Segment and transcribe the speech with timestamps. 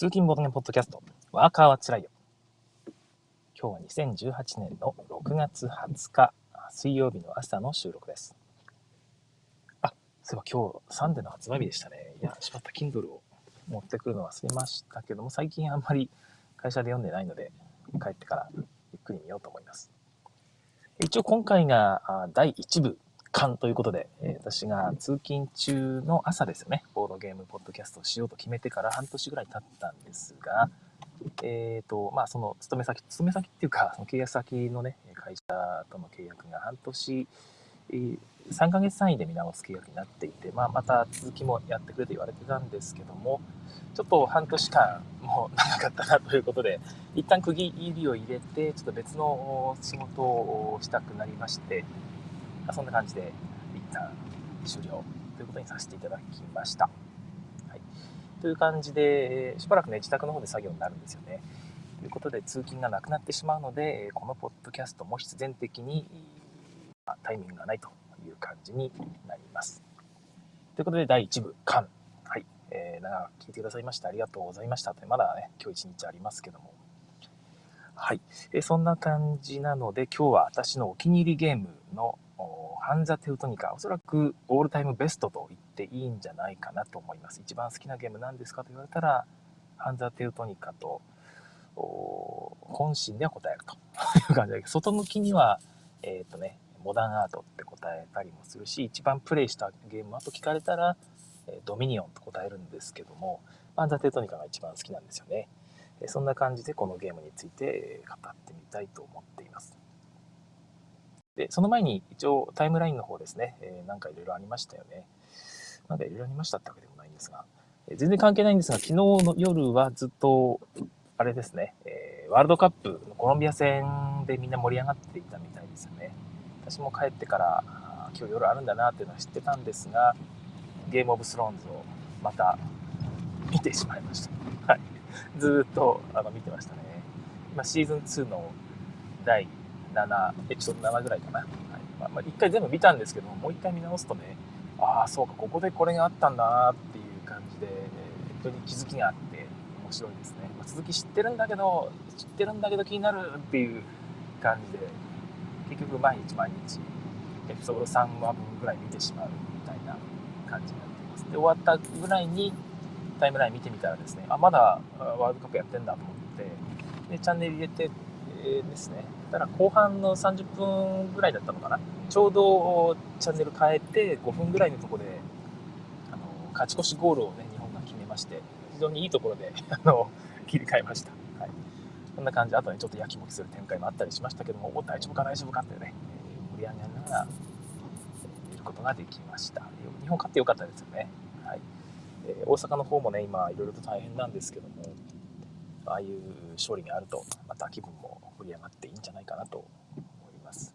[0.00, 2.08] 通勤ボードゲポッドキャスト、ワーカーはつらいよ。
[3.54, 6.32] 今日は2018年の6月20日、
[6.70, 8.34] 水曜日の朝の収録です。
[9.82, 9.92] あ、
[10.22, 12.14] そういえば今日、サンデーの発売日でしたね。
[12.22, 13.20] いや、しまった Kindle を
[13.68, 16.08] 持ってくるの忘れましたけども、最近あんまり
[16.56, 17.52] 会社で読んでないので、
[18.02, 18.62] 帰ってからゆ
[18.96, 19.92] っくり見ようと思います。
[20.98, 22.98] 一応今回が第1部
[23.32, 24.08] 間ということで、
[24.38, 26.84] 私が通勤中の朝ですよね、
[27.20, 30.70] ゲームポッドキャストをしようと決めてから半年ぐらい経ったんですが、
[31.42, 37.28] えっ、ー、と、まあ、その勤め先、勤め先っていうか、その契約先のね、会社との契約が半年、
[38.50, 43.40] 3ヶ月単位で見直す契約になっていて、まあ、また続きもやってくれと言われてたんですけども、
[43.94, 46.80] ちょっと半年間も長かったなということで、
[47.14, 51.84] 一旦区切りを入れて、ちょっと別の仕事をしたくなりまして、
[52.72, 53.32] そんな感じで
[53.74, 54.10] 一旦
[54.64, 55.04] 終了
[55.36, 56.88] ということにさせていただきました。
[58.40, 61.40] という感じで、しばらくね、自宅の方で作業になるんですよね。
[62.00, 66.06] ということで、通勤がなくなってしまうので、このポッドキャストも必然的に
[67.22, 67.88] タイミングがないと
[68.26, 68.90] いう感じに
[69.28, 69.82] なります。
[70.76, 71.86] ということで、第1部、間。
[72.24, 72.46] はい。
[72.70, 74.94] えー、長く聞いてくださいましてありがとうございました。
[75.06, 76.72] まだね、今日一日ありますけども。
[77.94, 78.20] はい。
[78.52, 82.18] えー、そんな感じなので、今日は私のお気に入りゲームの
[82.80, 87.40] ハンザ・テウトニカ、おそらくオールタイムベストと言っていいんじゃないかなと思います。
[87.42, 89.24] 一番好きなゲームなんですかと言われたら、
[89.76, 91.00] ハンザ・テウトニカと、
[91.74, 95.60] 本心では答えるという感じで、外向きには、
[96.02, 100.96] えっ、ー、とね、モダンアートって答えたりもするし、一番プレイしたゲームはと聞かれたら、
[101.64, 103.40] ドミニオンと答えるんですけども、
[103.76, 105.48] ハンザ・テウトニカが一番好きなんですよね。
[106.06, 109.76] そんな感じでこのゲームについて語ってみたいと思っています。
[111.36, 115.04] で、その前に一応タイムラインの方ですね、えー、なんかいろいろありましたよね。
[115.90, 117.44] なんかいろいろありましたってわけでもないんですが、
[117.88, 120.60] え、全然関係ないんですが、昨日の夜はずっと、
[121.18, 123.84] あれですね、えー、ワールドカップのコロンビア戦
[124.26, 126.14] でみんな盛り上がっていたみたいですよね。
[126.64, 127.64] 私も帰ってから、
[128.16, 130.14] 今日夜あるんだなっていうのは知ってたんですが、
[130.88, 131.82] ゲームオブスローンズを
[132.22, 132.56] また
[133.50, 134.30] 見てしまいました。
[134.72, 134.80] はい。
[135.38, 136.80] ずっとあの見てましたね。
[137.52, 138.52] 今シーズン2の
[139.24, 139.48] 第
[139.92, 141.40] 7、エピソード7ぐらいかな。
[141.40, 141.48] はい
[141.98, 144.36] ま、1回全部見たんですけども、もう1回見直すとね、
[144.80, 147.74] ああ、そうか、ここでこれがあったんだなっていう感じで、本
[148.44, 149.46] 当に気づきがあって
[149.84, 150.36] 面白いですね。
[150.58, 153.82] ま、続き知ってるんだけど、知ってるんだけど気になるっていう
[154.42, 154.86] 感じで、
[155.68, 156.80] 結局毎日毎日、
[157.48, 159.96] エピソード3話分ぐらい見てしまうみたいな
[160.50, 161.24] 感じになっています。
[161.24, 162.52] で、終わったぐらいに
[163.18, 167.90] タイムライン見てみたらですね、あ、まだワールドカップやってんだと思って、で、チャンネル入れて、
[168.40, 171.78] ですね、たら後半の30分ぐらいだったのかな。
[172.08, 175.10] ちょうどチャンネル変えて5分ぐらいのところで
[176.12, 178.42] あの勝ち越しゴールをね日本が決めまして
[178.74, 180.10] 非常にいいところで あの
[180.48, 181.50] 切り替えました、はい、
[182.16, 182.50] こんな感じ。
[182.50, 185.94] であとねちょっとやきもきする展開もあったりしましたけどもお大丈夫か大丈夫かってね
[186.56, 187.26] 盛り上げながら
[188.50, 189.62] 見ることができました。
[190.02, 191.08] 日本勝ってよかったですよね、
[191.44, 191.60] はい。
[192.26, 194.82] えー、大阪の方もね今いろいろと大変なんですけども
[195.90, 196.20] ああいう
[196.52, 200.74] 勝利があるとまた気分も盛り上がっていいんじゃないかなと思います。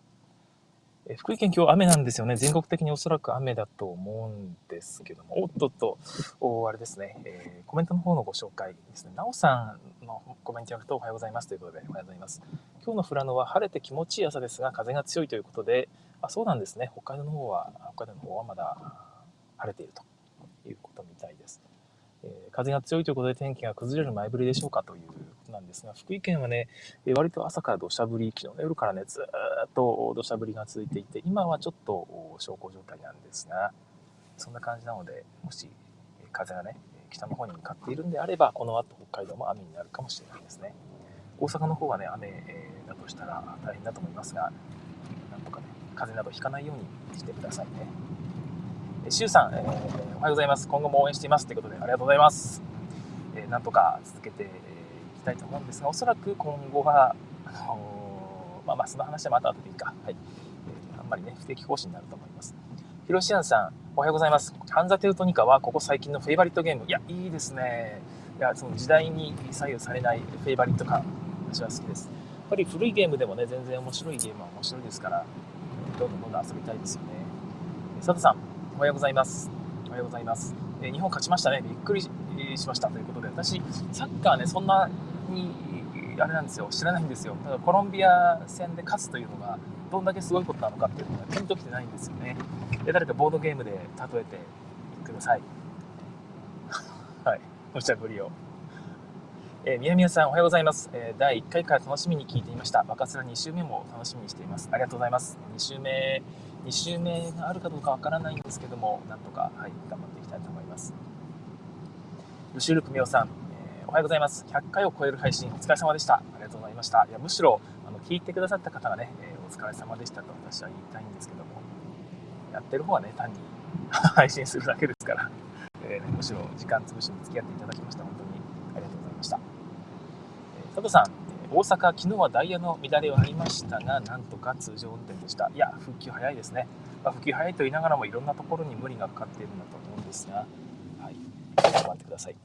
[1.08, 2.36] え福井県今日雨なんですよね。
[2.36, 6.00] 全国的におそらく雨だと思うんですけども、おっとっと、
[6.42, 9.12] おあれですね、えー、コメントの方のご紹介ですね。
[9.16, 12.42] なおさんのコメントによるとおはようございますということで、おはようございます。
[12.84, 15.90] 今日の富良野は晴れて気持ちいい朝ですが、風が強いということで、
[16.24, 16.90] あ、そうなんですね。
[16.92, 18.76] 北海道の方は、北海道の方はまだ
[19.58, 20.04] 晴れていると
[20.68, 21.62] いうことみたいです。
[22.26, 25.14] え、風が強いということで天気が崩れる前振りでしょうかというこ
[25.46, 26.68] となんですが、福井県はね、
[27.06, 32.08] え割と朝から土砂降り、昨日の夜からね、ずっと土砂降りが続いていて、今はちょっと
[32.40, 33.72] 小康状態なんですが、
[34.38, 35.70] そんな感じなので、もし
[36.32, 36.76] 風がね、
[37.10, 40.74] 北の方に向かっているんであれば、この後北海道も雨になるかもしれないですね。
[41.40, 42.44] 大阪の方はね、雨
[42.88, 44.52] だとしたら大変だと思いますが、
[45.32, 48.25] なんとかね、風邪などひかないようにしてくださいね。
[49.08, 49.80] シュウさん、えー、おはよ
[50.26, 50.68] うございます。
[50.68, 51.46] 今後も応援しています。
[51.46, 52.60] ということで、ありがとうございます。
[53.36, 57.16] えー、なんとか続けていきたいと思うんですが、おそらく今後は、
[57.46, 59.94] あのままあ、その話はまた後でいいか。
[60.04, 60.14] はい。
[60.14, 60.16] え、
[61.00, 62.56] あんまりね、不定期更新になると思います。
[63.06, 64.56] ヒロシアンさん、おはようございます。
[64.72, 66.86] ハンザ・テウトニカは、ここ最近のフェイバリットゲーム。
[66.88, 68.02] いや、いいですね。
[68.40, 71.04] いや、その時代に左右されないフェイバリット感、
[71.54, 72.06] 私は好きです。
[72.06, 72.12] や
[72.48, 75.24] っぱり古いゲームでもね、全然面白いゲームは面白いですから、
[76.00, 77.10] どんどんどんどん遊びたいですよね。
[78.00, 79.50] 佐藤さん、おはようございます。
[79.88, 80.54] おはようございます。
[80.82, 81.62] え日本勝ちましたね。
[81.64, 82.10] びっくりし
[82.68, 82.90] ました。
[82.90, 83.62] ということで、私、
[83.94, 84.90] サッカーね、そんな
[85.30, 85.50] に
[86.20, 86.68] あれなんですよ。
[86.70, 87.38] 知らないんですよ。
[87.46, 89.58] ただコロンビア戦で勝つというのが
[89.90, 92.36] どんだけすごいことなのかっていうのがピンときてないんですよね。
[92.84, 94.40] で誰かボードゲームで例えて
[95.06, 95.42] ください。
[97.24, 97.42] はい。
[97.74, 98.30] 無茶ぶりを。
[99.64, 102.84] えー、宮宮さんおはようございます、えー、第1回から楽しみに聞いていました。
[102.90, 104.68] 若スラ2週目も楽しみにしています。
[104.74, 105.38] ありがとうございます。
[105.56, 106.22] 2週目。
[106.66, 110.94] 2週目があるかどうかわからないんですけどもなんとかはい頑張っていきたいと思います
[112.56, 121.62] ルルクミオさん、えー、おはようございます100回を超える配信お疲れ様でしたありがとうございましたいやむしろあの聞いてくださった方がね、えお疲れ様でしたと私は言いたいんですけども
[122.52, 123.36] やってる方はね単に
[123.92, 125.30] 配信するだけですから、
[125.84, 128.04] えー、むしろ時間潰しに付き合っていただきました。
[128.04, 128.30] 本当に
[128.76, 129.38] ありがとうございました。
[129.38, 135.50] えー、佐藤さん、大阪、昨日はダイヤの乱れはありましたが、なんとか通常運転でした。
[135.54, 136.68] いや、復旧早いですね。
[137.04, 140.46] まあ、復旧早いと言いながらも、いろんなところに無理がかかっているんだと思うんですが、
[141.00, 141.16] はい、
[141.56, 142.36] 頑張ってください。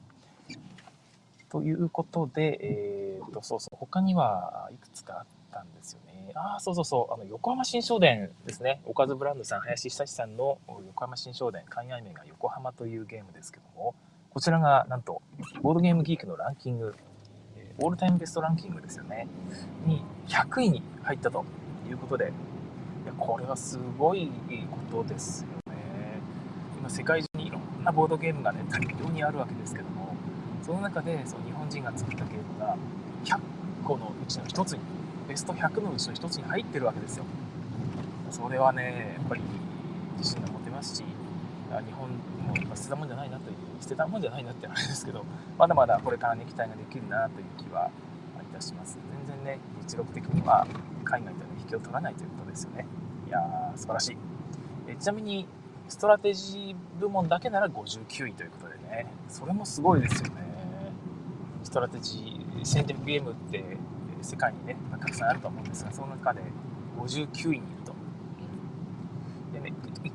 [1.49, 6.31] ということで、えーと、そうそう、他にはいくつかあったんですよね。
[6.33, 8.81] ああ、そうそうそう、あの横浜新商店ですね。
[8.85, 13.95] おかずブランドさん、林久志さんの横浜新商店、海外名が横浜というゲームですけども、
[14.29, 15.21] こちらがなんと、
[15.61, 16.95] ボードゲームギークのランキング、
[17.77, 19.27] オールタイムベストランキングですよね、
[19.85, 21.45] に100位に入ったと
[21.89, 22.31] いうことで、
[23.03, 24.29] いやこれはすごい
[24.91, 25.79] ことですよね。
[26.79, 30.15] 今、世界中にいろんなボードゲームがね、大量にあるわけですけども、
[30.63, 32.77] その中でその日本人が作ったゲームが
[33.25, 33.39] 100
[33.83, 34.79] 個のうちの1つに
[35.27, 37.25] ベスト100のうちの1つに入ってるわけですよ。
[38.29, 39.41] それはね、やっぱり
[40.17, 41.03] 自信が持てますし、
[41.79, 42.09] 日本
[42.67, 45.23] も捨てたもんじゃないなという、捨てたもんじゃないなってあれですけど、
[45.57, 47.89] まだまだこれからね、期待ができるなという気は
[48.41, 48.97] いたします。
[49.27, 50.67] 全然ね、実力的には
[51.03, 52.85] 海外との引きを取らないということですよね。
[53.27, 54.17] いやー、素晴らしい。
[54.87, 55.47] えちなみに、
[55.87, 60.51] ストラテジー部門だけなら59位ということでね、それもすごいですよね。
[61.63, 63.63] ストラテジー、戦略ゲームって
[64.21, 66.41] 世界にね、たくさんあると思うんですが、その中で
[66.97, 67.70] 59位に。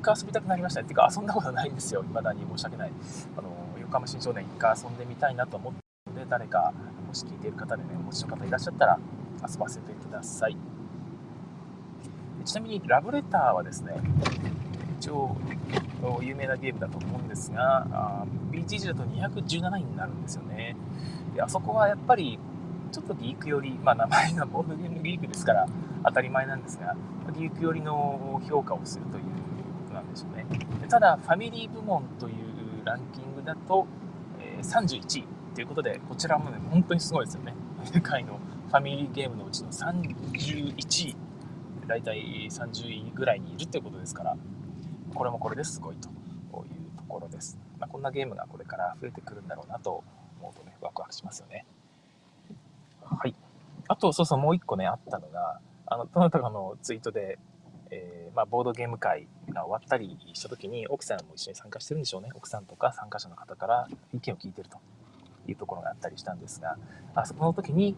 [0.07, 2.91] 回遊びたくなりましたっていうか、遊んだことないんですよ、未だに申し訳ない。
[3.37, 3.49] あの
[3.81, 5.73] 横浜新少年、一回遊んでみたいなと思っ
[6.05, 6.73] たので、誰か、
[7.05, 8.99] もし聞いている方でね、お持ちの方いらっしゃったら、
[9.47, 10.57] 遊ばせてください。
[12.45, 13.95] ちなみに、ラブレターはですね、
[14.99, 15.35] 一応、
[16.21, 20.75] 有名なゲームだと思うんですが、BGG だと217位になるんですよね。
[21.35, 22.39] であそこはやっぱり
[22.91, 25.67] ちょっとギーク寄り、まあ、名前がボードゲームギークですから
[26.05, 26.95] 当たり前なんですが、
[27.37, 29.23] ギーク寄りの評価をするという
[30.25, 30.87] ことなんでしょうね。
[30.87, 33.87] ただ、ファミリー部門というランキングだと、
[34.39, 35.23] えー、31位
[35.55, 37.53] ということで、こちらもね、本当にすごいですよね。
[37.83, 41.15] 世界のファミリーゲームのうちの31位、
[41.87, 44.37] 大体30位ぐらいにいるということですから、
[45.13, 47.57] これもこれですごいというところです。
[47.79, 50.03] まあ、こんなゲームがこれから増えてくるんだろうなと
[50.39, 51.65] 思うとね、ワクワクしますよね。
[53.03, 53.35] はい。
[53.87, 57.39] あと、そうそう、もう一個ね、あったのが、あの、どなたかのツイートで、
[57.91, 62.29] えー、まあ、ボードゲーム会が終わったりした時に、奥さんも一緒に参加してるんでしょうね。
[62.33, 64.77] 奥さんとか参加者の方から意見を聞いてると
[65.47, 66.77] いうところがあったりしたんですが、
[67.15, 67.95] あそこの時に、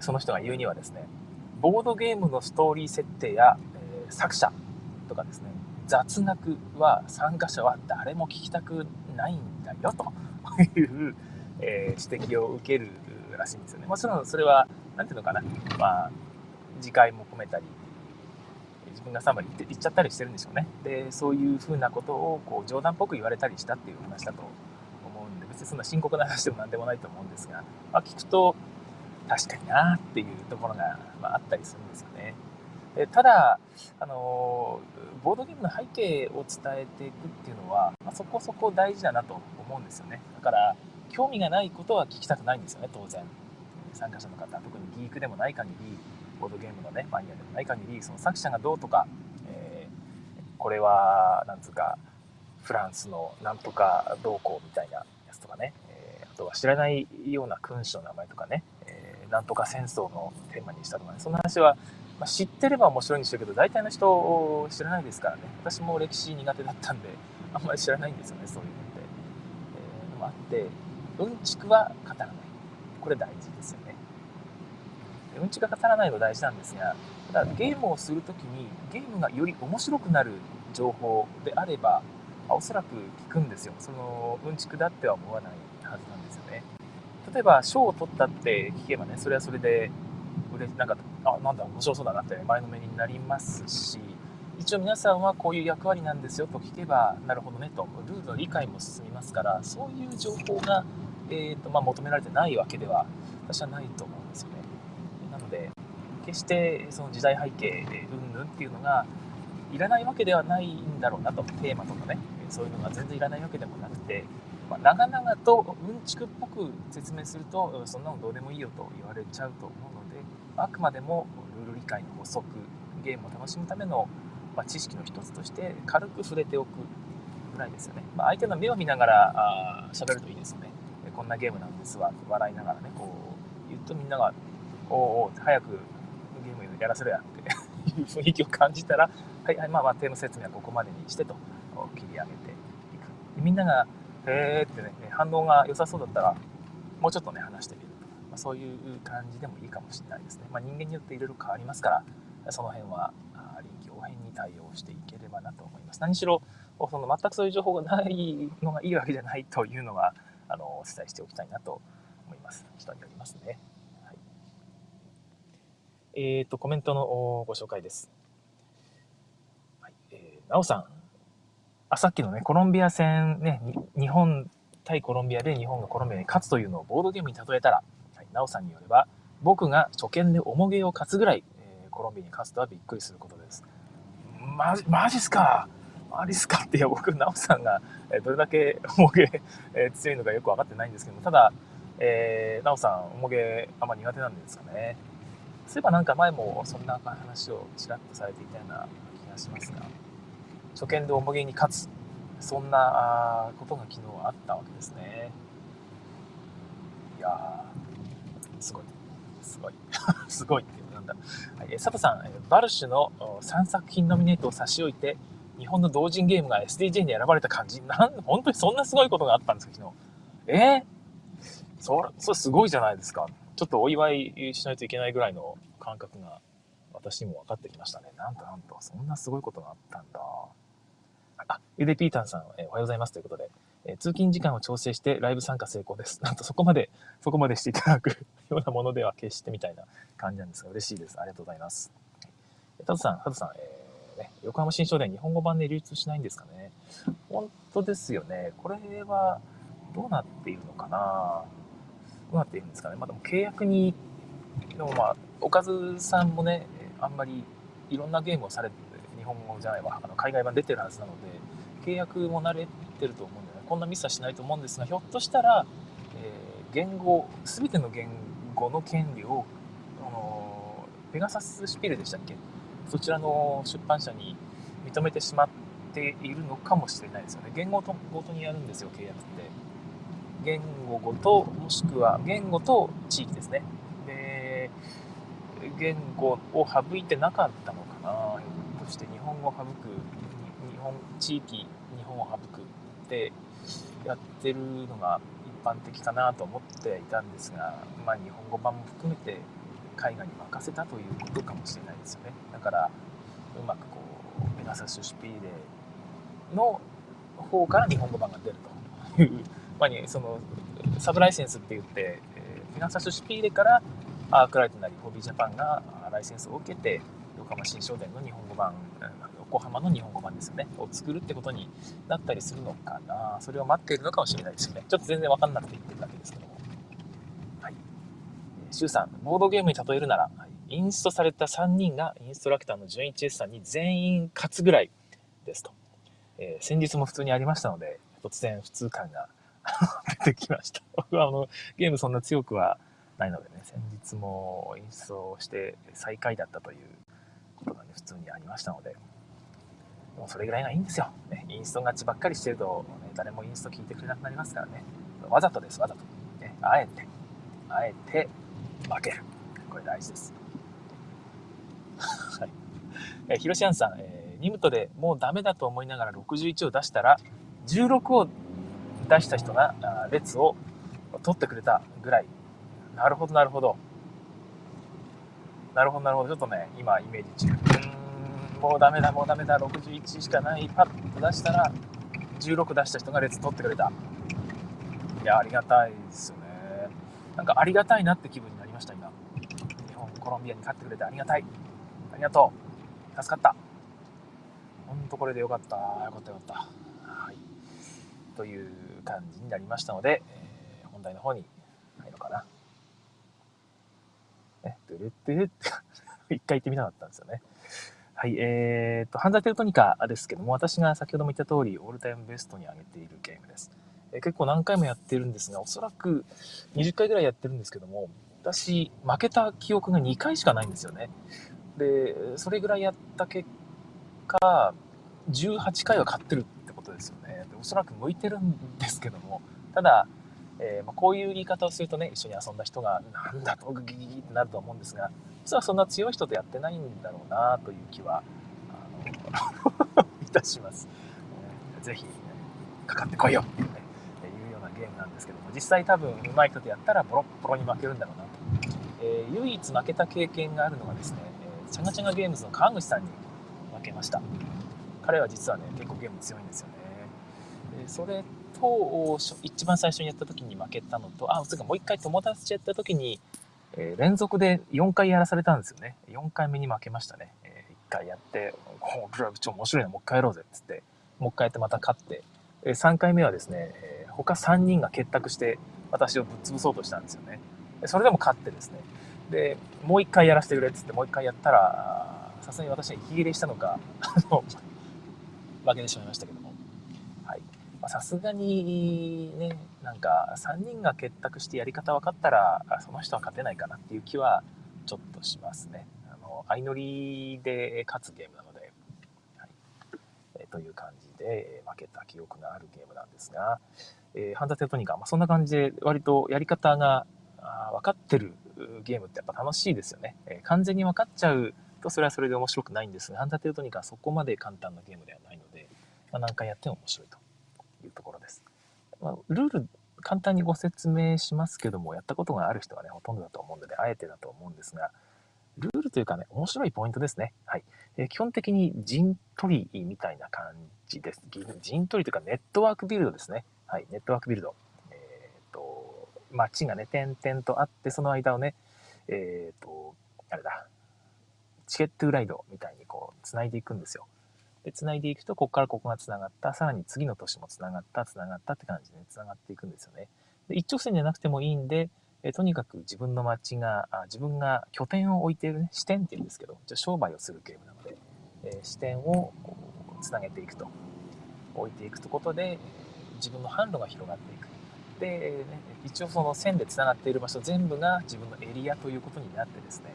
[0.00, 1.06] その人が言うにはですね、
[1.60, 3.58] ボードゲームのストーリー設定や、
[4.04, 4.52] えー、作者
[5.08, 5.50] とかですね、
[5.86, 8.86] 雑学は参加者は誰も聞きたく
[9.16, 10.12] ないんだよと
[10.78, 11.16] いう、
[11.60, 12.90] えー、指摘を受ける
[13.36, 13.86] らしいんですよね。
[13.86, 15.42] もちろんそれは、何ていうのかな、
[15.78, 16.10] まあ、
[16.76, 17.64] 自戒も込めたり、
[18.98, 20.66] 自分が3番に言っちゃったりしてるんでしょうね。
[20.82, 24.42] で、そういうふうなことをこう冗談っぽく言われたりしたっていう話だと
[25.06, 27.62] 思うんで、別にそんな深刻な話でも何でもないと思うんですが、
[27.92, 28.56] まあ、聞くと、
[29.28, 32.34] 確かになっていうところが、まあ、あったりするんですよね。
[32.96, 33.60] でただ、
[34.00, 34.80] あの
[35.22, 40.20] ボードゲームの背景を伝えていくっていうのは、まあ、そこそこ大事だなと思うんですよね。
[40.34, 40.74] だから、
[41.10, 43.22] 興味がないことは聞きたくないんですよね、当然。
[43.94, 45.98] 参加者の方、特にギークでもない限り、
[46.38, 49.06] ボードゲームのね、マニアでもない限り、その作者がどうとか、
[49.50, 51.98] えー、これは、なんつうか、
[52.62, 61.76] フランスのなんとかどうこうみたいなやつとかね、えー、あとは知らないような君主の名前とかね、えー、なんとか戦争のテーマにしたとかね、そんな話は、
[62.20, 65.42] まあ、知ってれば面白いんでしょうけど、大体の人知らないですからね。
[65.64, 67.08] 私も歴史苦手だったんで、
[67.54, 69.00] あんまり知らないんですよね、そういうのって。
[69.76, 70.66] えー、のもあって、
[71.18, 72.36] うんちくは語らない。
[73.00, 73.87] これ大事ですよね。
[75.38, 75.48] うん。
[75.48, 76.58] ちくが語らないの大事なん。
[76.58, 76.94] ですが、
[77.32, 80.32] ただゲームをするときにゲームがより面白くなる
[80.74, 82.02] 情報であれば、
[82.48, 82.86] おそらく
[83.28, 83.48] 聞くん。
[83.48, 83.74] ですよ。
[83.78, 84.56] そのうん。
[84.56, 85.52] ちくだっては思わない
[85.84, 86.24] はずなん。
[86.24, 86.62] ですよね。
[87.32, 89.90] 例えば賞を取ったって聞けばね、それはそれで、
[90.76, 90.88] なん。
[90.88, 91.56] か、あ、なん。
[91.56, 93.98] だ、面白そうだなって前のめりになりますし、
[94.58, 95.20] 一応皆さん。
[95.20, 96.22] はこういう役割なん。
[96.22, 100.84] ですよと聞けば、なるほどねと、ルールの理解も進みますから、そういう情報が
[101.30, 103.04] えーとまあ、求められてないわけでは
[103.46, 104.28] 私はないと思うん。
[104.30, 104.57] ですよね。
[105.38, 105.70] なので
[106.26, 109.06] 決してその時代背景でうんぬんっていうのが
[109.72, 112.18] いらないわけではないんだろうなとテーマとかね
[112.48, 114.24] そういうのが全然いらないわけでもなくて
[114.68, 120.20] まあ、長々とうんちくっぽく説明するとそんなのどうでもいいよと言われちゃうと思うので
[120.56, 121.26] あくまでも
[121.56, 122.44] ルール理解の補足
[123.02, 124.08] ゲームを楽しむための、
[124.54, 126.68] ま、知識の一つとして軽く触れておく
[127.54, 130.68] ぐらいですよね、まあ、相手の目を見ながら喋るといいですよね。
[131.16, 132.12] こんなゲームなんですわ。
[132.28, 133.12] 笑いながらねこ
[133.66, 134.32] う言うとみんなが
[134.90, 135.78] 「おお早く
[136.44, 137.40] ゲームやらせろや」って
[138.00, 139.10] いう雰囲気を感じたら
[139.44, 141.36] 「はいはいまあまあ手の説明はここまでにして」と
[141.94, 142.54] 切り上げてい
[143.34, 143.86] くみんなが
[144.26, 146.34] 「へえ」ってね反応が良さそうだったら
[147.00, 152.02] もうちょっとね話してみると、まあ、そういう感じでもいいかもしれないですね、まあ、人間によっていろいろ変わりますか
[152.46, 153.12] らその辺は
[153.62, 156.42] 臨機応変に対応していければなと思います何しろ
[156.90, 160.14] その全くそういう情報がないのがいいわけじゃないというのは
[160.48, 161.80] あのお伝えしておきたいなと
[162.26, 162.66] 思います。
[162.78, 163.58] 人によりますね。
[166.20, 167.06] えっ、ー、と、コメントの
[167.46, 168.10] ご紹介です。
[169.80, 170.84] はい、えー、なおさん。
[171.90, 173.62] あ、さっきのね、コロンビア戦ね、
[173.96, 174.50] 日本
[174.82, 177.84] 対コロンビアで日本がコロンビアに勝つというのをボードゲームに例えたら、
[178.16, 179.06] はい、なおさんによれば、
[179.42, 183.62] 僕が初見で重げを勝つぐらい、えー、コロンビアに勝つとはびっくりすることです。
[184.56, 185.68] ま、マジっすか？
[186.10, 189.40] マジっすかって、いや、僕、なおさんが、えどれだけ重げ、
[189.72, 191.52] え強いのかよく分かってないんですけども、ただ、
[192.00, 194.96] えー、なおさん、重げあんま苦手なんですかね。
[195.68, 198.88] そういえばなんか前もそんな話をちらっとされていたような
[199.22, 199.82] 気がしますが、
[200.72, 201.88] 初見で重げに勝つ、
[202.40, 205.30] そんなことが昨日あったわけですね。
[207.18, 208.82] いやー、すごい。
[209.42, 209.74] すごい。
[210.28, 211.14] すごいっていうなんだ。
[211.58, 215.18] はい、佐藤さん、バルシュの3作品ノミネートを差し置いて、
[215.58, 217.82] 日本の同人ゲームが SDJ に選ばれた感じ。
[217.82, 219.92] なん、本当にそんなすごいことがあったんですか、昨日。
[220.46, 220.84] えー、
[221.78, 223.26] それ、それすごいじゃないですか。
[223.58, 226.38] ちょっとお祝いしないといけないぐらいの感覚が
[226.92, 228.06] 私にも分かってきましたね。
[228.16, 230.20] なんとなんと、そんなすごいことがあったんだ。
[231.48, 233.50] あ、ゆでピータンさん、え、おはようございますということで、
[233.84, 236.20] え、通勤時間を調整してライブ参加成功です。
[236.24, 236.88] なんとそこまで、
[237.20, 238.10] そこまでしていただく
[238.48, 239.82] ようなものでは決してみたいな
[240.16, 241.18] 感じなんですが、嬉しいです。
[241.18, 241.90] ありがとうございます。
[242.78, 246.70] タトさん、タトさん、えーね、横浜新書店日本語版で流通しないんですかね。
[247.28, 248.52] 本当ですよね。
[248.58, 249.40] これは
[249.94, 251.44] どうなっているのかな
[252.36, 252.96] なっているんですかね。
[252.96, 253.94] まあでも契約に、
[254.76, 256.66] でもまあ、おかずさんもね、
[257.00, 257.44] あんまり
[257.90, 258.74] いろんなゲームをされて、
[259.16, 261.12] 日本語じゃないわ、あの海外版出てるはずなの
[261.84, 262.66] で、契約も慣れ
[262.98, 265.66] てると思うんで、ね、こんなミスはしないと思うんですが、ひょっとしたら、
[266.16, 268.08] えー、言語、すべての言
[268.54, 269.44] 語の権利を、
[270.06, 272.36] あのペガサスシピルでしたっけ
[272.88, 274.36] そちらの出版社に
[274.86, 275.48] 認めてしまっ
[275.94, 277.52] ているのかもしれないですよね。
[277.54, 279.67] 言語とごとにやるんですよ、契約って。
[280.48, 283.62] 言語ごと、もしくは言語と地域ですね。
[284.06, 284.70] で、
[285.78, 288.40] 言語を省いてなかったのかな。
[288.40, 289.88] ひょっとして日本語を省く、
[290.72, 291.66] 日本、地域、日
[292.04, 292.64] 本を省くっ
[293.08, 293.32] て
[294.06, 295.20] やってるのが
[295.62, 297.74] 一般的かなと思っていたんですが、
[298.06, 299.40] まあ日本語版も含めて
[299.98, 302.88] 海外に任せたということかもしれないですよねだから
[303.60, 303.98] うまくこ
[304.38, 305.50] うペガサスシュピーレ
[306.54, 306.80] の
[307.36, 308.56] 方から日本語版が出る
[309.16, 309.44] という
[309.78, 310.40] まあ、その
[310.98, 313.82] サブライセンスって言って、えー、ペガサスシュピーレから
[314.30, 317.00] アークライトなりホビージャパンがライセンスを受けて
[317.38, 318.74] 横浜新商店の日本語版
[319.50, 321.70] 横浜の日本語版ですよねを作るってことに
[322.06, 323.38] なったりするのかな。
[323.40, 324.84] それを待っているのかもしれないですよね。
[324.88, 326.58] ちょっと全然分かんなくて言ってるだけですけども。
[328.70, 330.30] 周さん、ボードゲームに例えるなら、
[330.68, 334.90] インストされた3人がインストラクターの純一 S さんに全員勝つぐらい
[335.46, 335.72] ですと。
[336.38, 339.28] えー、先日も普通にありましたので、突然普通感が
[340.24, 340.82] 出てきました。
[340.96, 342.78] 僕はあのゲームそんな強くは
[343.18, 346.78] ないのでね、先日もインストをして最下位だったという
[347.56, 348.96] ことがね、普通にありましたので、
[350.16, 351.10] もうそれぐらいがいいんですよ。
[351.30, 354.82] ね、インスト勝ちばっかりしてると、ね、誰もインスト聞いてくれなくなりますからね。
[355.28, 356.00] わざとです、わざと。
[356.40, 357.06] ね、あえて、
[357.68, 358.28] あえて
[358.88, 359.22] 負ける。
[359.70, 360.34] これ大事です。
[362.40, 362.48] はい。
[363.28, 367.18] えー、ヒロシアンさん、えー、ニムトでもうダメだと思いながら61を出したら、
[367.66, 368.28] 16を
[369.08, 369.74] 出した人が
[370.10, 370.54] 列を
[371.22, 372.26] 取ってくれたぐらい。
[372.96, 373.76] なるほど、なるほど。
[375.74, 376.28] なるほど、なるほど。
[376.28, 377.52] ちょっとね、今イメージ中。
[377.52, 379.58] うーん、もうダメだ、もうダメだ。
[379.58, 380.68] 61しかない。
[380.68, 381.72] パッと出したら、
[382.40, 383.92] 16出した人が列取ってくれた。
[385.22, 386.88] いや、ありがたいですよね。
[387.36, 389.10] なんかありがたいなって気分になりました、今。
[389.88, 391.44] 日本、コロンビアに勝ってくれてありがたい。
[392.12, 392.52] ありがと
[393.16, 393.22] う。
[393.22, 393.54] 助かった。
[394.86, 395.76] ほんとこれでよかった。
[395.76, 396.66] よかったよかっ
[397.06, 397.12] た。
[397.12, 397.36] はい。
[398.36, 400.22] という感じになりましたので、
[400.82, 401.44] えー、本題の方に
[402.00, 402.44] 入ろうかな。
[404.64, 405.70] ね、ドゥルドゥルって
[406.34, 407.42] 一回言ってみたかったんですよね。
[408.14, 413.70] はい、えーと、犯罪テルトニカですけども、私が先ほども言った通り、オールタイムベストに上げているゲームです。
[414.12, 416.24] え結構何回もやってるんですが、おそらく
[416.74, 418.08] 20回ぐらいやってるんですけども、
[418.42, 421.10] 私、負けた記憶が2回しかないんですよね。
[421.76, 423.48] で、それぐらいやった結
[424.26, 424.74] 果、
[425.30, 426.46] 18回は勝ってる。
[427.60, 429.42] おそらく向いてるんですけども、
[429.74, 430.06] ただ、
[430.60, 435.10] えー、まあ、こういう言い方をするとね、一緒に遊んだ人が、なんだと、ギギギってなると思うんですが、
[435.44, 438.22] 実はそんな強い人とやってないんだろうなという気は、
[438.70, 440.88] あの いたします。
[441.82, 442.04] ぜひ、
[442.86, 443.80] かかってこいよっていうね、
[444.46, 448.28] いうようなゲームなんですけども、実際多分上手い人とやったらボロッボロに負けるんだろうなと。
[449.00, 451.18] えー、唯一負けた経験があるのがですね、
[451.66, 453.08] えー、チャガチャガゲームズの川口さんに
[453.76, 454.20] 負けました。
[455.06, 456.77] 彼は実はね、結構ゲーム強いんですよね。
[457.88, 458.22] それ
[458.60, 463.20] と、一番最初にやった時に負けたのと、あ、つうかもう一回友達やった時に、
[463.76, 465.96] えー、連続で4回やらされたんですよね。
[466.08, 467.32] 4回目に負けましたね。
[467.44, 470.82] えー、1回やって、これはちょ面白いな、もう一回やろうぜっつって、
[471.18, 472.22] もう一回やってまた勝って、
[472.64, 475.58] えー、3回目はですね、えー、他3人が結託して
[475.90, 477.40] 私をぶっ潰そうとしたんですよね。
[477.86, 478.78] それでも勝ってですね。
[479.30, 484.42] で、もう一回やらせてくれっつってもう一回やったら、さすがに私は息切れしたのか、あの、
[485.64, 486.47] 負けてしまいましたけども。
[487.86, 494.42] さすがにね、なんか3人が結託してやり方分かったら、その人は勝てないかなっていう気は
[494.86, 495.86] ちょっとしますね。
[496.10, 498.72] あの、相乗りで勝つゲームなので、
[499.36, 499.48] はい。
[500.40, 503.60] えー、という感じで負けた記憶があるゲームなんですが、
[504.14, 507.06] えー、ハンザテトニカ、まあ、そんな感じで割とやり方が
[507.72, 508.34] 分かってる
[508.82, 510.16] ゲームってやっぱ楽しいですよね。
[510.26, 515.68] えー、完全に分かっちゃうとそれはそれで面白くないんですが、ハンザテトニカはそこまで簡単なゲームではないので、
[516.10, 517.18] まあ、何回やっても面白いと
[517.86, 518.42] いうところです。
[519.00, 519.68] まあ、ルール
[520.00, 524.90] 簡単にご説明しますけども、やったことがある人はね、ほとんどだと思うので、あえてだと思うんですが、
[525.58, 527.34] ルールというかね、面白いポイントですね。
[527.44, 527.64] はい。
[527.96, 530.44] えー、基本的に陣取りみたいな感
[530.86, 531.22] じです。
[531.60, 533.44] 陣取りというかネットワークビルドですね。
[533.66, 533.86] はい。
[533.90, 534.54] ネットワークビルド。
[534.90, 538.54] えっ、ー、と、街がね、点々とあって、その間をね、
[539.08, 539.94] えっ、ー、と、
[540.30, 540.68] あれだ、
[541.66, 544.06] チケットライドみたいにこう、繋いでいくんですよ。
[544.64, 550.08] で、繋いでいくと、ここからここが繋がった、さらに次の年も繋がった、繋がったって感じで、ね、繋がっていくんですよね。
[550.48, 551.90] で一直線じゃなくてもいいんで、
[552.22, 557.96] えとにかく自分の街があ、自分が拠点を置いているね、視点っていうんですけど、じゃ商売をするゲームなので、
[558.44, 559.56] えー、視点をこ
[560.00, 560.68] うつなげていくと。
[561.60, 562.58] 置いていくことで、
[563.16, 564.48] 自分の販路が広がっていく。
[565.00, 565.44] で、ね、
[565.84, 569.92] 一応その線でつながっている場所全部が自分のエリアということになってですね、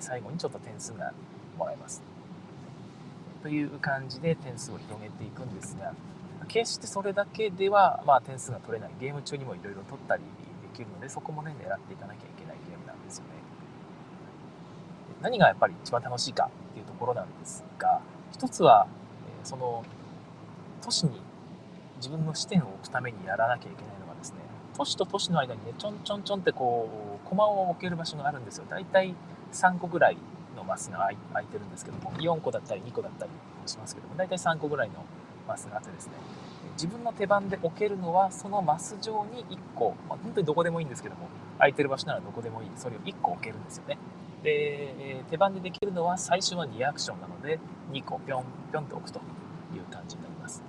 [0.00, 1.12] 最後にちょっと点数が
[1.56, 2.02] もらえます。
[3.44, 5.92] という感じで点数を広げていくんですが、
[6.48, 8.90] 決してそれだけでは、まあ、点数が取れない。
[8.98, 10.22] ゲーム中にもいろいろ取ったり
[10.72, 13.30] できるので、そこもね、狙っていかなきゃいけないゲームなんですよね。
[15.20, 18.00] 何がやっぱり一番楽しいかっていうところなんですが、
[18.32, 18.86] 一つは、
[19.42, 19.84] その、
[20.80, 21.20] 都市に
[21.96, 24.38] 自分の視点を置くためにやらなきゃいけないのがですね、
[24.74, 28.64] 都市と都市の間にね、ちょんちょんちょんってこう、駒を置ける場所があるんですよ。
[28.70, 29.14] 大体
[29.52, 30.16] 3個ぐらい
[30.64, 33.30] マスが空いてるんですけども、4個だったり2個だったり
[33.66, 35.04] しますけども、大体3個ぐらいの
[35.46, 36.12] マスがあってですね、
[36.74, 43.98] 自分の手番で置けるのは、そのマス上に1個、まあ、本当にどこでもいいんですけども、空いてる場所ならどこでもいい、それを1個置けるんですよね。
[44.42, 47.58] で、手番でできるのは最初は2アクションなので、
[47.92, 49.20] 2個ぴょんぴょんと置くと
[49.74, 50.62] いう感じになります。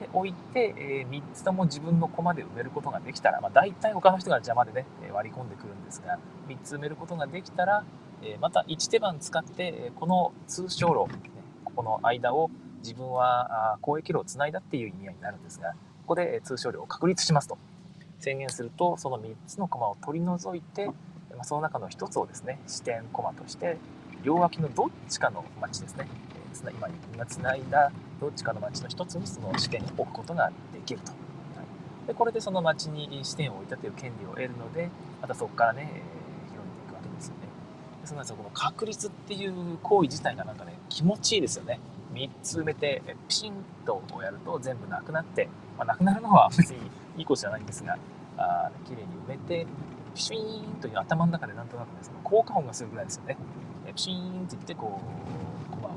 [0.00, 7.84] で、置いて、えー、3つとも自分の駒で埋めることができたら、まあ、大体他の人が邪魔でね、割り込んでくるんですが、3つ埋めることができたら、
[8.24, 11.18] えまた1手番使って、この通称路、ね、
[11.64, 12.50] ここの間を
[12.82, 17.58] 自分は交易路をつないだっていう意味合いになるんですが、ここで通称量を確立しますと
[18.18, 20.90] 宣言すると、その3つの駒を取り除いて、
[21.42, 23.78] その中の1つをですね、視点駒として、
[24.22, 26.06] 両脇のどっちかの町ですね、
[26.54, 31.12] 今自分がつないだどっちかの町の1つにその視点を置くことができると。
[32.06, 36.02] でこれでその町に視点を置いたという権利を得るので、またそこからね、
[36.50, 37.40] 広げていくわけですよね。
[38.04, 41.80] そうなんですよ、この確率っていう行為自体がなんかね、気持ちいいですよね。
[42.14, 43.52] 3つ埋めてピン
[43.84, 46.78] とやると全部なくなって、まあ、なくなるのは 別に
[47.16, 47.98] いいことじゃないんですが
[48.36, 49.66] あ綺麗に埋めて
[50.14, 53.36] ピシーンという頭の中でなんとなくねその効果音がするぐらいですよね。
[53.94, 55.00] ピシーンって言ってこ
[55.68, 55.92] う駒を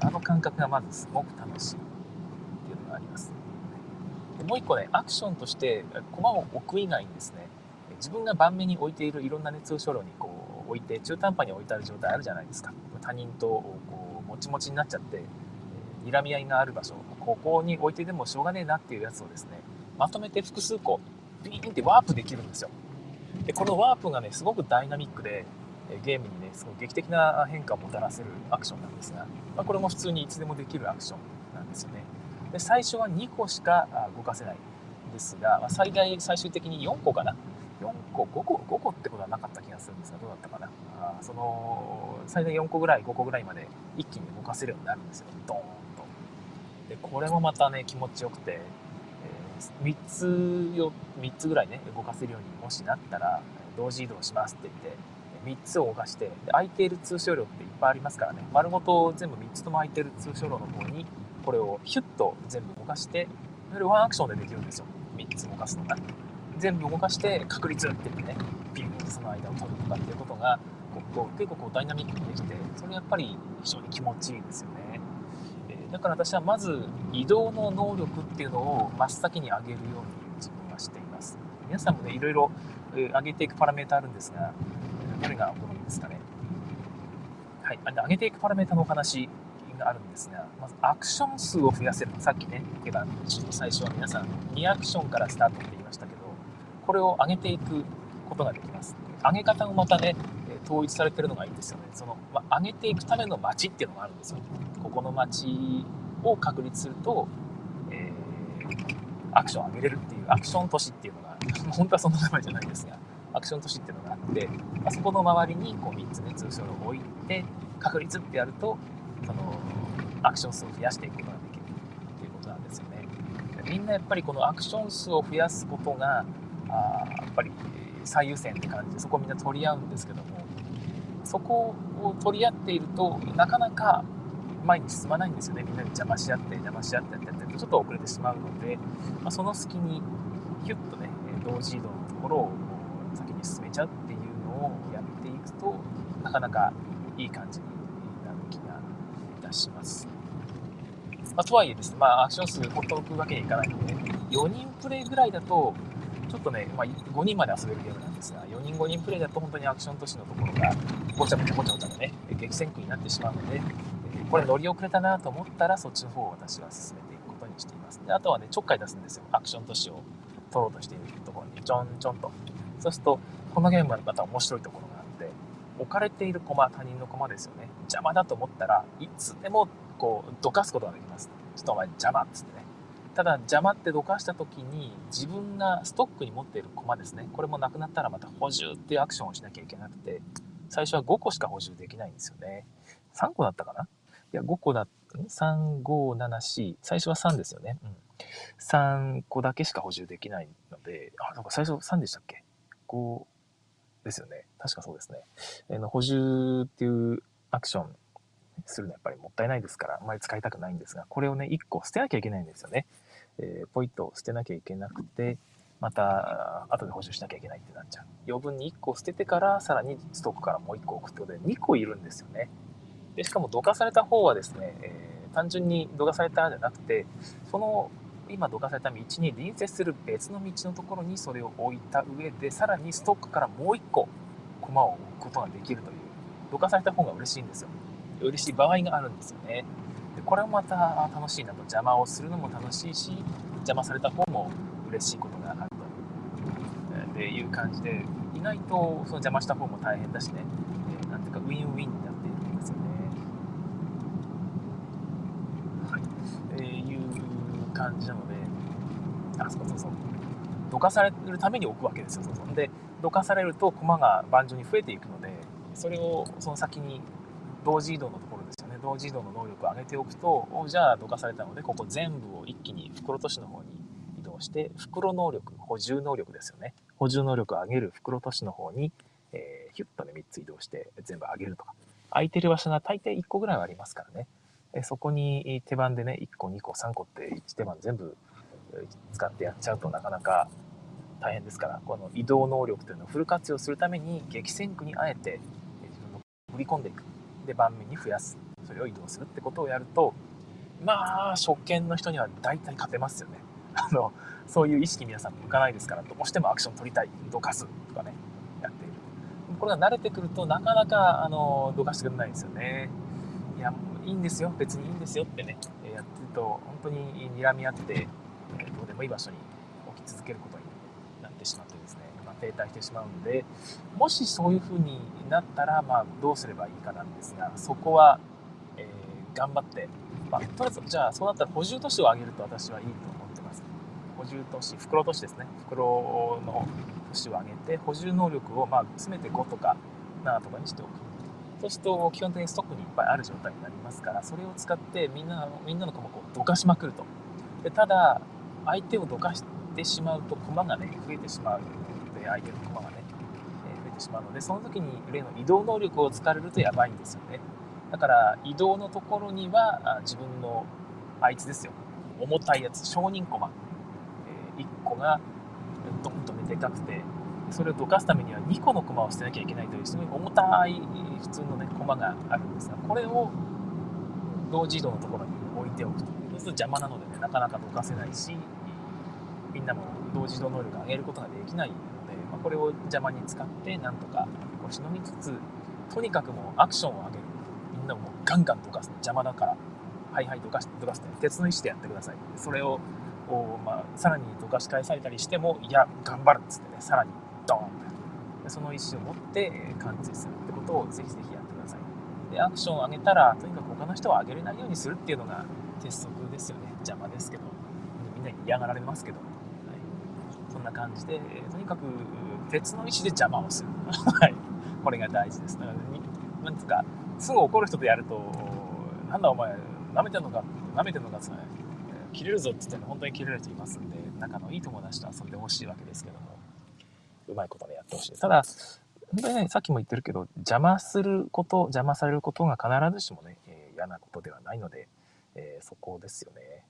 [0.00, 3.32] あの感覚がまずすごく楽しいっていうのがあります。
[4.38, 7.46] でもう一個ねアクションとして駒を置く以外にですね
[7.96, 10.29] 自分が盤面に置いているいろんなね通称路にこう
[10.70, 12.72] 置いて中途半端に置いてある状態あるじゃないですか。
[13.02, 15.22] 他人とこうもちもちになっちゃって
[16.04, 16.94] 睨み合いがある場所。
[17.18, 19.60] ここに置いてでもしょうがねえなっていうやつをですね
[19.98, 21.00] まとめて複数個
[21.42, 22.70] ビーンってワープできるんですよ。
[23.44, 25.44] でこのワープがねすごくダイナミックで
[26.04, 31.18] ゲームにねすごく劇的な変化をもたらせるアクションなんですが、まあ、これも普通にいつでもできるアクション
[31.54, 32.04] なんですよね。
[32.52, 34.56] で最初は2個しか動かせない
[35.12, 37.34] ですが、まあ、最大最終的に4個かな。
[37.80, 40.70] 4個5個5個ってことはなかった気がするんですがどうだったかな。
[41.00, 43.66] あその最大4個ぐらい5個ぐらいまで
[43.96, 45.26] 一気に動かせるようになるんですよ。
[45.46, 46.04] ドーンと。
[46.88, 48.60] でこれもまたね気持ちよくて、
[49.82, 53.40] えー、3つよ3つぐらいね動かせるようにもしなったら
[53.76, 58.42] 同時移動しますって言って3つを動かして空いている通所量っていっぱいありますからね。
[58.52, 61.06] 丸ごと全部3つとも空いてる通所量の方に
[61.46, 63.26] これをヒュッと全部動かして
[63.72, 64.84] それワンアクションでできるんですよ。
[65.16, 65.96] 3つ動かすのが。
[66.60, 68.36] 全部動かして確率って言ってね
[68.74, 70.58] ピンとその間を取るとかっていうことが
[71.14, 75.00] こう結構こうダイナミックにできてそれやっぱり非常に気持ちいいですよね、
[75.68, 81.38] えー、だから私はまず移動の能力っていうのを真っ先に上げるように自分はしています。
[81.66, 82.50] 皆さんもねいろいろ
[82.94, 84.52] 上げていくパラメータあるんですが
[85.22, 86.18] どれがお好みですかね。
[87.62, 87.78] はい。
[87.84, 89.28] 上げていくパラメータのお話
[89.78, 92.10] があるんですが、まずアクション数を増やせる。
[92.18, 96.19] さっきね、手番の最初は皆さん2アクションからスタートって言いましたけど、
[96.90, 97.84] これを上げていく
[98.28, 98.96] ことができます。
[99.22, 100.16] 上げ方もまたね、
[100.64, 101.84] 統一されてるのがいいんですよね。
[101.92, 104.38] その、まあ、上げていくための街っていうのがあるんですよ。
[104.82, 105.86] ここの街
[106.24, 107.28] を確立すると、
[107.92, 111.36] えー、アクションを上げれるっていう、アクション都市っていうのが、
[111.70, 112.98] 本当はそんな名前じゃないですが、
[113.34, 117.44] アクション都市っていうのがあって、まあ、そこの周りにこう3つね、通称を置いて、
[117.78, 118.76] 確率ってやると、
[119.24, 119.60] その、
[120.24, 123.06] アクション数を増やしていくことができるっていうことなんですよね。
[123.70, 126.24] みんなやっぱりこのアクション数を増やすことが、
[126.70, 127.50] あやっぱり
[128.04, 130.24] 最優先って感じでそこをみんな取り合うんですけども
[131.24, 134.04] そこを取り合っているとなかなか
[134.64, 138.76] 前に進まないんですよねみんなで邪魔し合って邪魔し合ってやってってるとちょっと遅れてしまうので、
[139.22, 140.02] まあ、その隙に
[140.64, 141.08] ヒュッとね
[141.44, 142.52] 同時移動のところを
[143.14, 145.74] 先に進めちゃうっていうのをやっていくと
[146.22, 146.72] なかなか
[147.16, 147.66] いい感じに
[148.24, 148.80] なる気が
[149.38, 150.08] いたします。
[151.36, 153.94] まあ、とはいえですね、まあ、アクション数ほっとくわけにいかないので、
[154.30, 155.74] 4人プレイぐらいだと、
[156.30, 160.72] ちょっとね、まあ、5人まで遊べるゲームなんですが、4人5人プレイだと本当にアクション都市のところが、
[161.18, 163.60] ごちゃごちゃごちゃごちゃのね、激戦区になってしまうので、
[164.30, 168.00] これ乗り遅れたなと思ったら、そっちの方を私は進めていくことにしています。
[168.06, 169.24] で、あとはね、ちょっかい出すんですよ。
[169.32, 170.00] アクション都市を
[170.52, 172.30] 取ろうとしているところに、ちょんちょんと。
[172.78, 173.18] そうすると、
[173.54, 175.30] このゲームはまた面白いところがあって、
[175.80, 177.68] 置かれている駒、他人の駒ですよね。
[177.82, 181.28] 邪魔だと思ったらいつでもこう、どかすことができます。
[181.56, 182.59] ちょっとお前邪魔っつってね。
[183.20, 187.28] ただ邪魔ってどかした時に自分がストックに持っている駒ですね。
[187.34, 190.22] これもなくなったらまた補充っていうアクションをしなきゃいけなくて
[190.70, 192.64] 最初は5個しか補充できないんですよね。
[193.14, 193.82] 3個だったかな？
[194.32, 194.88] いや5個だ
[195.28, 197.96] 3574最初は3ですよね、うん、
[198.58, 202.42] 3個だけしか補充できないのであなんか最初3でしたっけ
[202.88, 203.22] ？5
[204.02, 204.46] ですよね。
[204.58, 205.18] 確かそうですね、
[205.68, 207.94] え、の補充っていうアクション
[208.66, 212.86] するのはやっぱりもったいないですから、あんまり使いたくないんですが、これをね、1個捨てなきゃいけないんですよね。
[213.40, 215.38] えー、ポイッと捨てなきゃいけなくて、
[215.80, 218.04] また後で補充しなきゃいけないってなっちゃう。
[218.28, 222.50] 余分に1個捨ててから、さらにストックからもう1個置くってことで、2個いるんですよね。
[223.16, 227.06] で、しかもどかされた方はですね、えー、単純にどかされたじゃなくて、
[227.50, 227.90] その
[228.28, 234.08] 今どかされた道に隣接する別の道のところにそれを置いた上で、さらにストックからもう1個
[234.60, 235.96] 駒を置くことができるという、
[236.52, 237.68] どかされた方が嬉しいんですよ。
[238.20, 239.64] 嬉しい場合があるんですよね。
[240.16, 241.58] でこれもまた楽しいなと。
[241.60, 243.12] 邪魔をするのも楽しいし
[243.56, 244.50] 邪魔された方も
[244.88, 247.20] 嬉しいことがあると。
[247.20, 248.02] いういう感じで
[248.34, 250.40] 意外とその邪魔した方も大変だしね、
[251.04, 252.82] え、なんていうかウィンウィンになっているんですよね。
[255.90, 256.02] はい、
[256.62, 257.00] え、いう
[257.74, 258.34] 感じなので
[259.38, 259.90] あそうそうそう。
[260.70, 262.22] どかされるために置くわけですよ。
[262.22, 262.70] そうそうで
[263.02, 265.32] どかされると駒が盤上に増えていくので
[265.74, 267.00] それをその先に
[267.64, 268.26] 同時移動のと
[268.80, 273.68] 同時移動の能力を上げておくとじゃあどかされたのでここ全部を一気に袋都市の方に
[274.20, 276.74] 移動して袋能力補充能力ですよね。
[276.96, 278.92] 補充能力を上げる袋都市の方に、
[279.32, 281.74] えー、ヒュッとね3つ移動して全部上げるとか。
[282.10, 284.26] 空いてる場所が大抵1個ぐらいはありますからね。
[284.82, 288.16] そこに手番でね1個2個3個って1手番全部
[289.12, 290.48] 使ってやっちゃうとなかなか
[291.20, 295.40] 大変ですからこの移動能力というのをフル活用するために激戦区にあえて
[295.82, 296.20] 自分の
[296.52, 297.04] 振り込んでいく。
[297.46, 298.49] で盤面に増やす。
[298.66, 300.14] それを移動するってことをやると
[300.84, 303.38] まあ初見の人には大体勝てますよね。
[303.74, 304.12] あの
[304.46, 308.12] そういう意識皆さん向かないですからどうしてもアクション取りたいどかすとかね
[308.60, 308.94] やっている
[309.60, 312.88] これが慣れてくるとなかなかあのどかしてくれないですよね。
[313.58, 313.72] いや
[314.04, 314.52] いいんですよ。
[314.58, 315.56] 別にいいんですよってね
[315.94, 318.08] やってると本当に睨み合って
[318.76, 319.36] どうでもいい場所に
[319.88, 320.64] 置き続けることに
[321.22, 323.44] なってしまってですね停滞してしまうので
[323.96, 328.18] もしそういう風になったら、まあ、どうすればいいかなんですがそこは、
[329.34, 329.88] 頑張って、
[330.30, 333.62] まあ、とりあえずじゃあそうなったら補充都市を上げると私はいいと思ってます。
[334.16, 335.46] 補充都市袋都市ですね。
[335.66, 336.66] 袋の
[337.12, 339.76] 都市を上げて補充能力をまあ詰めて5とか
[340.24, 340.88] 7とかにしておく。
[341.60, 347.04] そうすると基本的にストックにいっぱいある状態になりますからそれを使ってみんなみんなの駒をどかしまくると。
[347.62, 348.20] でただ
[348.64, 349.44] 相手をどかし
[349.76, 352.96] てしまうと駒がね増えてしまうので相手の駒がね、
[353.84, 357.40] 増えてしまうのでその時に例の移動能力を使われるとやばいんですよね。
[357.90, 360.64] だから移動のところには自分の
[361.20, 361.72] あいつですよ。
[362.20, 362.86] 重たいやつ。
[362.86, 363.50] 承認駒、
[364.58, 365.20] えー、1個が
[366.02, 367.02] ドンとねでかくて
[367.50, 370.80] それをどかすためには2個の駒を捨てなきゃいけないというすごい重たい
[371.20, 373.30] 普通のね駒があるんですがこれを
[374.52, 376.06] 同時移動のところに置いておくと。
[376.06, 378.34] そうすると邪魔なのでねなかなかどかせないし
[379.52, 379.82] みんなも
[380.14, 381.80] 同時移動能力を上げることができないので、
[382.30, 384.26] まあ、これを邪魔に使ってなんとか
[384.62, 385.34] こうしのぎつつ
[385.92, 387.29] とにかくもうアクションを上げる。
[387.94, 389.56] なもガンガンどかす邪魔だから
[390.12, 392.16] はいはいどかしどかして鉄の意志でやってください。
[392.36, 392.80] それを
[393.64, 397.12] まあ、さらにどかし返されたりしてもいや頑張るっつってねさらに
[397.46, 401.80] ドーンとその意思を持って完治するってことをぜひぜひやってください。
[402.34, 405.44] でアクションを上げたらとにかく他の人は上げれないようにするっていうのが
[405.80, 406.72] 鉄則ですよね。
[406.80, 407.44] 邪魔ですけど。
[408.16, 409.26] みんなに嫌がられますけど、はい、
[410.52, 411.82] そんな感じでとにかく
[412.50, 413.68] 鉄の意思で邪魔をする。
[414.20, 414.34] はい。
[414.82, 415.58] これが大事です。
[415.58, 415.78] だから
[416.44, 416.84] なんつうか
[417.20, 418.20] すぐ怒る人とやると
[419.08, 419.54] なんだお前
[419.94, 420.42] 舐めてんのか？
[420.74, 421.42] 舐めてんのかっつって、ね、
[422.12, 426.38] 切れるぞって言って本当に切れる人いますんで仲のいい友達と遊んでほしいわけですけども
[427.28, 428.42] うまいことでやってほしいただ
[429.12, 434.88] 本当にねさっきも言ってるけど邪魔すること邪魔されることが必ずしもね、えー、嫌なことではないので、
[435.34, 436.64] えー、そこですよね、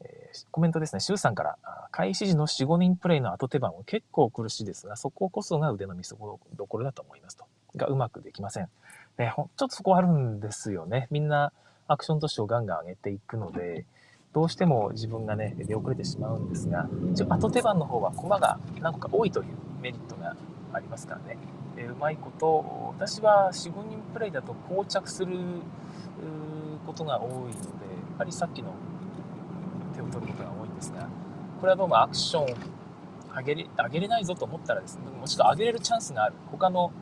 [0.00, 1.56] えー、コメントですね、シュウさんから、
[1.90, 6.38] 開始時の4、5人プレイの後手番は結構苦しいですが、そここそが腕の見せ所
[6.82, 7.44] だと思いますと。
[7.76, 8.68] がうまくできません。
[9.18, 11.08] ね、ちょっとそこあるんですよね。
[11.10, 11.52] みんな、
[11.88, 13.86] アクション都市をガンガン上げていくので、
[14.32, 19.46] どうしても自分がね、出遅れてしまうんですが、一応後手番の方は駒が何個か多いという
[19.80, 20.36] メリットが
[20.72, 21.38] ありますからね。
[21.78, 25.36] えうまいこと、私は4、5人プレイだと膠着する
[26.86, 27.56] ことが多いので、
[28.12, 28.72] やはりさっきの
[29.94, 31.08] 手を取ることが多いんですが、
[31.60, 32.46] これはどうもアクション
[33.36, 36.34] 上げれ上げれないぞと思ったらですね、もしくは上げれるチャンスがある。
[36.50, 36.92] 他の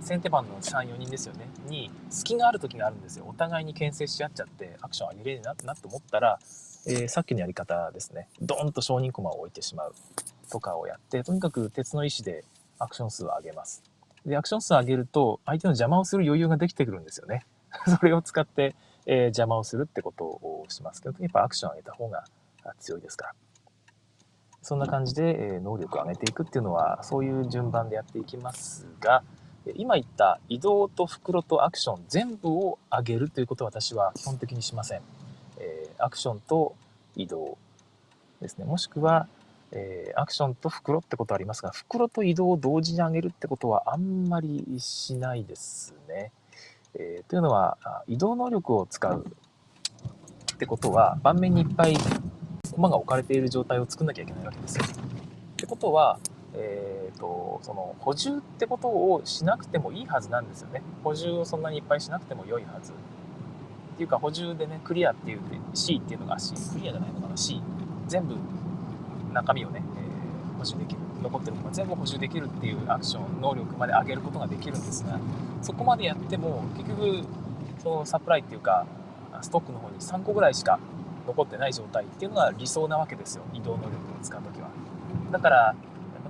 [0.00, 3.26] 先手番の3、4人ですよね、に隙がある時があるんですよ。
[3.28, 6.38] お互いに牽制し合っちゃってアクション上げれるななと思ったら、
[6.86, 9.94] えー、さっきのやり方ですね、ドーンと承認駒を置いてしまう
[10.50, 12.44] とかをやって、とにかく鉄の意志で
[12.78, 13.82] アクション数を上げます。
[14.24, 17.44] で、アクション数を上げると、相手の邪魔をする余裕ができてくるんですよね。
[17.86, 18.74] それを使って、
[19.06, 22.24] えー、邪魔をするってことをしますけど、やっぱアクション上げた方が
[22.78, 23.34] 強いですから。
[24.62, 29.22] そんな感じで、え、能力を上げていくっていうのは、そういう順番でやっていきますが、
[29.76, 35.00] 今言った移動と袋とアクション全部を上げるということは私は基本的にしません。
[35.58, 36.74] えー、アクションと
[37.16, 37.58] 移動
[38.40, 38.64] ですね。
[38.64, 39.26] もしくは、
[39.72, 46.32] えー、アクションと袋ってことありますが、袋と移動を同時に上げるってことはあんまりしないですね。
[46.94, 47.78] えー、というのは、
[48.08, 49.26] 移動能力を使う
[50.54, 51.96] ってことは、盤面にいっぱい
[52.72, 54.84] 駒が置かれている状態を作んなきゃいけないわけですよ。
[54.84, 56.18] ってことは、
[56.54, 60.82] えーと、その補充ってことをしなくてもいいはずなんですよね。
[61.04, 62.92] 補充をそんなにいっぱいしなくても良いはず。
[62.92, 62.94] っ
[63.96, 65.40] ていうか補充でね、クリアっていう
[65.74, 67.62] C っていうのが C、クリアじゃないのかな C。
[68.08, 68.34] 全部
[69.32, 71.00] 中身をね、えー、補充できる。
[71.22, 75.18] 残ってるものが全部補充できるっていうアクション、能力まで上げることができるんですが、
[75.62, 77.22] そこまでやっても結局
[77.82, 78.86] そのサプライっていうか、
[79.42, 80.78] ストックの方に3個ぐらいしか
[81.26, 83.44] 残ってない状態っていうのが理想なわけですよ。
[83.54, 83.90] 移動能力を
[84.22, 84.68] 使うときは。
[85.30, 85.74] だから、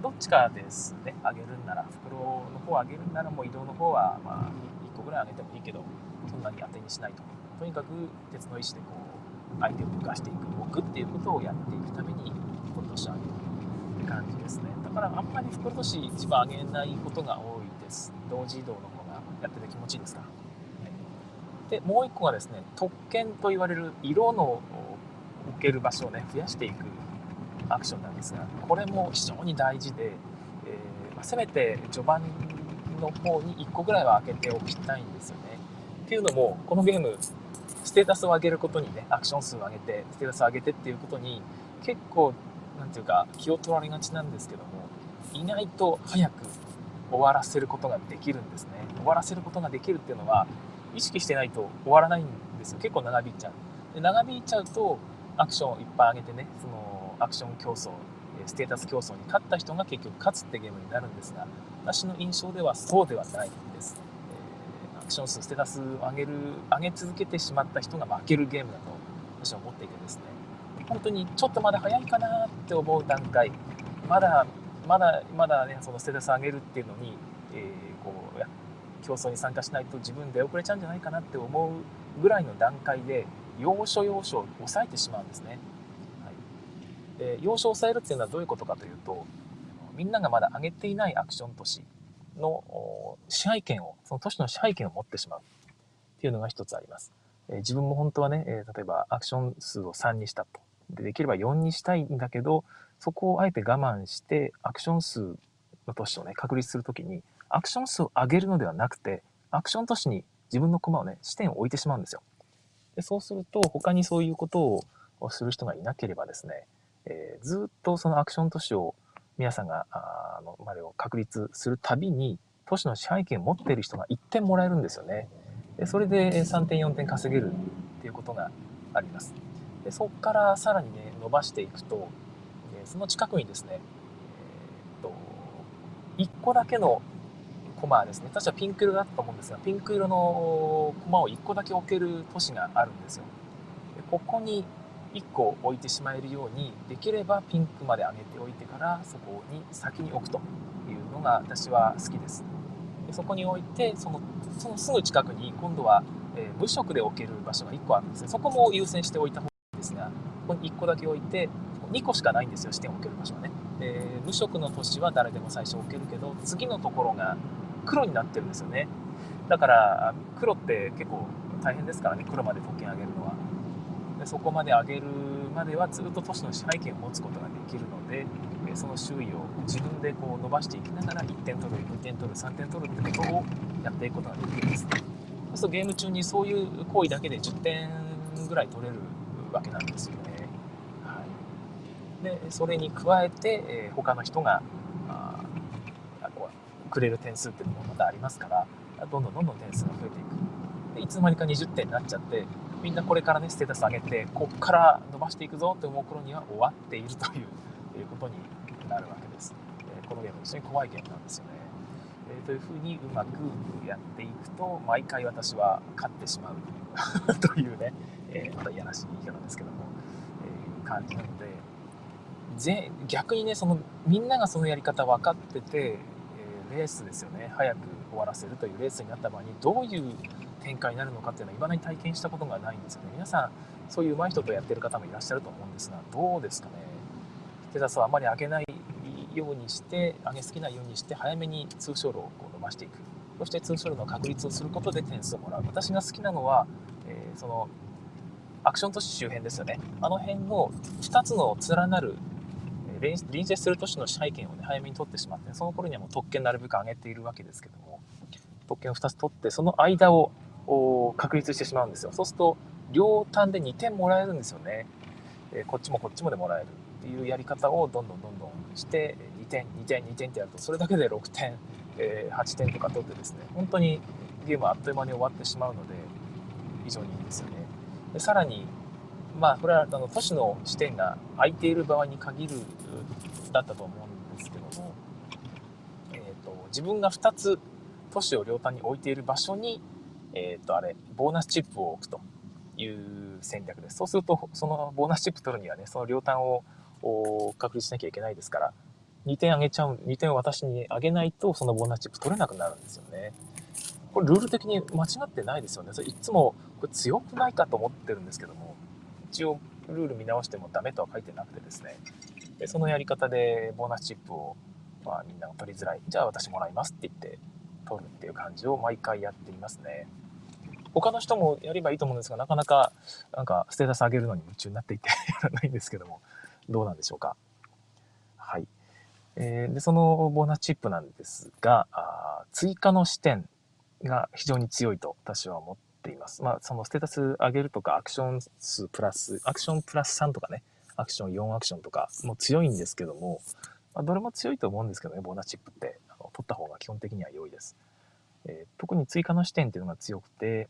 [0.02, 2.18] どっちかですね、上げるんなら、袋
[2.52, 4.50] の方を上げるんなら、もう移動の方は、まあ、
[4.94, 5.84] 1個ぐらい上げてもいいけど、
[6.28, 7.22] そんなに当てにしないと。
[7.58, 7.86] とにかく、
[8.32, 8.86] 鉄の意志でこ
[9.58, 12.32] う、相手を浮かしていく、置くっていうことをやっていくために、
[12.72, 13.28] 袋として上げる
[14.00, 14.70] って感じですね。
[14.84, 18.12] だから、あんまり袋とし一番上げないことが多いです。
[18.30, 20.22] 同時移動の方がやってて気持ちいいですか？
[21.68, 24.60] で、もう1個がですね、特権と言われる色の
[25.48, 26.84] 置ける場所をね、増やしていく
[27.70, 30.11] アクションなんですがこれも非常に大事で、え、
[31.14, 32.22] まあ、せめて序盤
[33.00, 35.59] の方に1個ぐらいは開けておきたいんですよね。
[36.04, 37.16] っていうのもこのゲーム
[37.85, 41.40] ステータスを上げることにねアクション数を上げてステータスを上げてっていうことに
[41.83, 42.35] 結構
[42.78, 44.88] 何て言うか気を取られがちなんですけども
[45.33, 46.33] 意外と早く
[47.11, 48.70] 終わらせることができるんですね。
[48.96, 50.46] 終わらせることができるっていうのは
[50.94, 52.26] 意識してないと終わらないん
[52.59, 52.78] ですよ。
[52.80, 53.52] 結構長引いちゃう。
[53.94, 54.98] で長引いちゃうと
[55.37, 56.89] アクションをいっぱい上げてねその
[57.20, 57.90] アクション競争
[58.46, 61.46] ステータス競争に勝った人が結局勝つってゲームになるんですが
[61.85, 64.00] 私の印象ではそうではないんです、
[64.94, 66.33] えー、アクション数ステータスを上げる
[66.70, 68.85] 上げ続けてしまった人が負けるゲームだと
[69.42, 70.22] 私は思っていてですね
[70.88, 73.52] 本当にちょっとまだ早いかなって思う段階
[74.09, 74.46] まだ
[74.88, 77.14] まだまだねそのステータス上げるっていうのに、
[77.54, 81.70] えー、こう競争に参加しないと自分出遅れちゃうんじゃないかなって思
[82.18, 83.26] うぐらいの段階で
[83.59, 85.59] 要所要所を抑えてしまうんですね。
[87.20, 89.24] で要所を抑えるっていうのはどういうことかというと
[89.94, 91.83] みんながまだ上げていないアクション都市
[92.37, 95.42] の支配権をその都市の支配権を持ってしまうっ
[96.20, 97.12] ていうのが一つあります。
[97.48, 102.64] え自分も本当はね、え例えばアクション数を3にしたとでできれば4にしたいんだけど
[102.98, 105.20] そこをあえて我慢してアクション数
[105.87, 112.22] の都市をね確立するときにアクション数を上げるのではなくて、アクション都市に自分の駒をね、視点を置いてしまうんですよ。
[112.94, 114.85] でそうすると、他にそういうこと
[115.20, 116.66] をする人がいなければですね、
[117.06, 118.94] えー、ずっとそのアクション都市を
[119.38, 125.28] 皆さんが、あの、までを確立するたびに、都市の支配権を持っている人が1点もらえるんですよね。
[125.76, 127.54] でそれで3点、4点稼げるっ
[128.00, 128.50] ていうことが
[128.94, 129.34] あります。
[129.84, 132.08] でそこからさらにね、伸ばしていくと、
[132.84, 135.12] その近くにですね、えー、っと、
[136.18, 137.02] 1個だけの
[137.80, 143.24] コマですね確かピンク色だったと思うんですがピンク色のコマを1個だけ置ける都市があるんですよ
[143.96, 144.64] でここに
[145.14, 150.40] 1個置いてしまえるようにできればピンクまで上げておいてからそこに先に置くと
[150.88, 152.44] いうのが私は好きです。
[153.07, 154.20] でそこに置いてその
[154.59, 156.03] そのすぐ近くに今度は、
[156.37, 158.23] えー、無色で置ける場所が1個あるんです。
[158.23, 160.05] ねそこも優先しておいた方がいいんですが
[160.46, 161.49] ここに1個だけ置いて
[161.92, 163.51] 2個しかないんですよ視点を置ける場所はね。
[163.81, 167.37] で無色の都市は誰でも最初置けるけど次のところが
[167.87, 168.87] 黒になってるんですよね。
[169.49, 171.27] だから黒って結構
[171.62, 173.39] 大変ですからね黒まで特権上げるのは。
[174.20, 175.02] でそこまで上げる
[175.54, 178.26] まではずっと都市の支配権を持つことができるので
[178.74, 183.44] その周囲を自分でこう伸ばしていきながら1点取る2点取る3点取るってことを
[183.83, 184.87] やっていくことができます。
[184.87, 187.90] そうするとゲーム中にそういう行為だけで10点
[188.48, 188.98] ぐらい取れる
[189.52, 190.46] わけなんですよね、
[191.04, 191.24] は
[192.22, 194.62] い、でそれに加えて、えー、他の人が
[195.09, 195.40] あ
[196.90, 198.66] くれる点数っていうのもまたありますから
[199.06, 200.96] どんどんどんどん点数が増えていく。
[200.96, 202.44] でいつの間にか20点になっちゃって
[202.82, 208.34] みんなこれからねステータス上げてこっから伸ばしていくぞって思う頃には終わっているという ことに
[208.88, 209.54] なるわけです、
[210.02, 211.50] えこのゲーム非常に怖いゲームなんですよね、
[212.42, 213.38] えというふうにうまく
[213.86, 217.92] やっていくと毎回私は勝ってしまうという ね、
[218.30, 219.76] えまたいやらしい言い方ですけども、
[220.84, 221.46] え感じなので
[222.56, 225.98] ぜ逆にねそのみんながそのやり方分かってて
[226.72, 227.52] えレースですよね。
[227.56, 227.78] 早く
[228.10, 230.14] 終わらせるというレースになった場合にどういう
[230.62, 233.51] 展開になるのかっていうのは未だに体験したことがないんですよね皆さん
[233.88, 236.75] そういう上手い人とやってる方もいらっしゃると思うんですがどうですかね？
[237.70, 238.64] ステータスをあまり上げない
[239.35, 242.92] ようにして上げすぎないようにして早めに通称路をこう伸ばしていく。
[243.38, 245.62] そして通称路の確立をすることで点数をもらう。
[245.66, 246.66] 私が好きなのは、
[247.09, 247.68] えー、その
[248.64, 249.79] アクション都市周辺ですよね。
[250.03, 250.70] あの辺の
[251.01, 252.16] 2つの連なる
[253.01, 258.01] 隣接する都市の支配権を、ね、早めに取ってしまってその頃にはもう特権なるべく上げているわけですけども
[258.68, 260.33] 特権を2つ取ってその間を
[261.16, 262.12] 確立してしまうんですよ。
[262.12, 262.56] そうすると
[262.92, 264.87] 両端で2点もらえるんですよね、
[265.52, 266.66] えこっちもこっちもでもらえる
[267.00, 271.56] っていうやり方をどんどんどんどんして2点2点2点ってやるとそれだけで6点、
[271.98, 274.00] え8点とか取ってですね本当に
[274.46, 275.94] ゲームはあっという間に終わってしまうので
[276.85, 277.52] 非常にいいんですよね。
[278.12, 278.66] でさらに
[279.40, 282.56] まあ、これはあの都市の視点が空いている場合に限る
[283.52, 284.92] だったと思うんですけども、
[286.12, 287.59] えーと、自分が2つ
[288.12, 289.80] 都市を両端に置いている場所に、
[290.34, 292.20] えーと、あれボーナスチップを置くと
[292.76, 293.96] いう戦略です。
[293.96, 296.36] そうするとそのボーナスチップ取るにはねその両端
[297.02, 298.72] を確立しなきゃいけないですから
[299.26, 303.32] 2点あげちゃう2点を私にあげないとそのボーナスチップ取れなくなるんですよね。
[304.12, 305.92] これルール的に間違ってないですよね。
[305.92, 308.74] それいつもこれ強くないかと思ってるんですけども
[309.30, 311.96] 一応ルール見直してもダメとは書いてなくてですね。
[312.58, 314.56] でそのやり方でボーナスチップを、
[315.04, 316.00] まあ、みんなが取りづらい。
[316.08, 317.38] じゃあ私もらいますって言って
[317.87, 320.06] 取るっていう感じを毎回やっていますね。
[320.94, 322.92] 他の人もやればいいと思うんですがなかなか
[323.32, 325.08] なんかステータス上げるのに夢中になっていて
[325.42, 326.20] やらないんですけども
[326.68, 327.36] どうなんでしょうか
[328.36, 328.66] はい、
[329.36, 333.48] えー、でそのボーナスチップなんですがあ追加の視点
[334.04, 336.42] が非常に強いと私は思っています。
[336.42, 340.62] まあ、そのステータス上げるとか、アクション数プラス、アクションプラス3とかね、
[340.96, 343.40] アクション4アクションとかも強いんですけども、
[343.94, 347.76] まあ、どれも強いと思うんですけどね、ボーナスチップって、あの取った方が基本的には良いです。
[348.46, 350.68] え、特に追加の視点っていうのが強くて、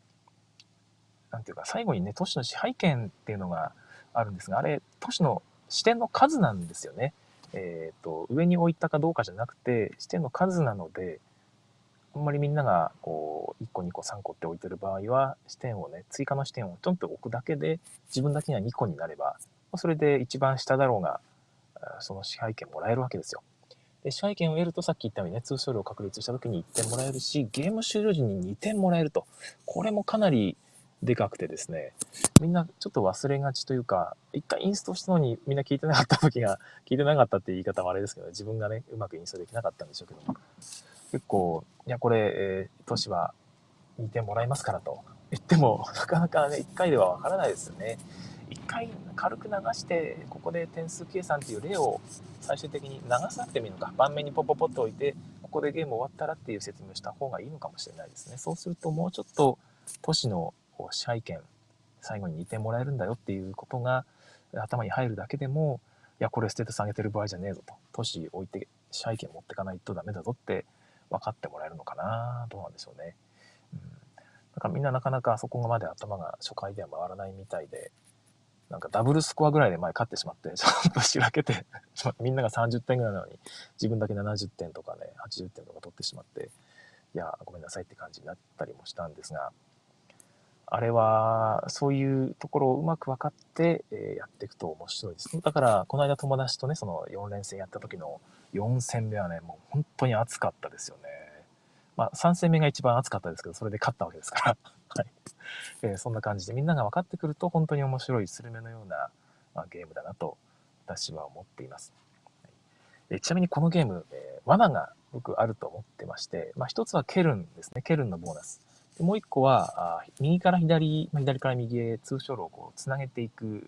[1.31, 3.73] なんていうか、最後にね、都市の支配権っていうのが
[4.13, 7.13] あるんですが、あれ、都市の視点の数なんですよね。
[7.53, 11.21] えっ、ー、と、上に置いたかどうかじゃなくて、視点の数なので、
[12.15, 17.79] あんまりみんながこう1個2個3個って置いてる場合は視点をね追加の視点をちょんと置くだけで
[18.09, 19.37] 自分だけには2個になれば
[19.77, 21.21] それで一番下だろうが、
[22.01, 23.43] その支配権もらえるわけですよ。
[24.03, 29.27] で支配権を得るとさっき言ったようにね、通称量を確立した時に1点もらえるし、ゲーム終了時に2点もらえると。
[29.67, 30.57] これもかなり
[31.03, 31.93] でかくてですね、
[32.41, 40.39] みんなちょっと忘れがちというか、一回インストしたのにみんな聞いてなかった時が、 聞いてなかったって言い方はあれですけど、ね、自分がね、うまくインストできなかったんでしょうけども、
[41.11, 43.33] 結構、いや、これ、えー、都市は
[43.99, 47.99] 2点もらいますからと言っても、なかなかね、1回ではわからないですよね。
[48.51, 52.01] 1回軽く流して、ここで点数計算っていう例を
[52.41, 58.37] 最終的に流さなくてもいいのか、盤面にポポポッと置いて、ここでゲーム終わったらっていう説明をした方がいいのかもしれないですね。
[58.37, 59.59] そうするともうちょっと
[60.03, 60.55] 都市の
[60.91, 61.41] 支配権、
[62.01, 64.05] 最後に2点もらえるんだよっていうことが
[64.55, 65.81] 頭に入るだけでも、
[66.21, 67.75] いや、これステータス上げてる場合じゃねえぞと。
[67.93, 70.65] 都市置いて支配権持ってかないとダメだぞって
[71.11, 73.15] 分かってもらえるのかなどうなんでしょうね。
[73.73, 73.81] うん。
[74.55, 77.91] だからみんななかなかそこまで頭が初回では回らないみたいで、
[78.71, 81.67] なんかダブルスコアぐらいで前勝ってしまって、ちょっとしらけて
[82.21, 83.39] みんなが30点ぐらいなのに、
[83.75, 86.51] 自分だけ70点とかね、80点とか取ってしまって、
[87.15, 89.51] いや、ごめんなさいって感じになったりもしたんですが、
[90.73, 95.41] あれは、そういうところをうまく分かって、えやっていくと面白いです。
[95.41, 98.21] だから、この間友達とね、その4連戦やった時の
[98.55, 101.11] 4戦目はね、もう本当に熱かったですよね。
[101.97, 104.57] まあ、3戦目が一番熱かったですけど、それで勝ったわけですから。
[104.97, 105.07] はい。
[105.83, 109.11] えー、そんな感じでみんなが分かってくると本当に面白いスルメのような、
[109.55, 110.39] まあ、ゲームだなと
[110.87, 111.93] 私は思っています。
[112.45, 112.53] はい
[113.17, 117.83] え、ちなみにこのゲーム、えー、罠が僕あると思ってまして、まあ、一つはケルンですね。
[117.83, 118.61] ケルンのボーナス。
[119.01, 123.67] でもう一個は、右から左、まあ、左から右へ通称路をこうつなげていく、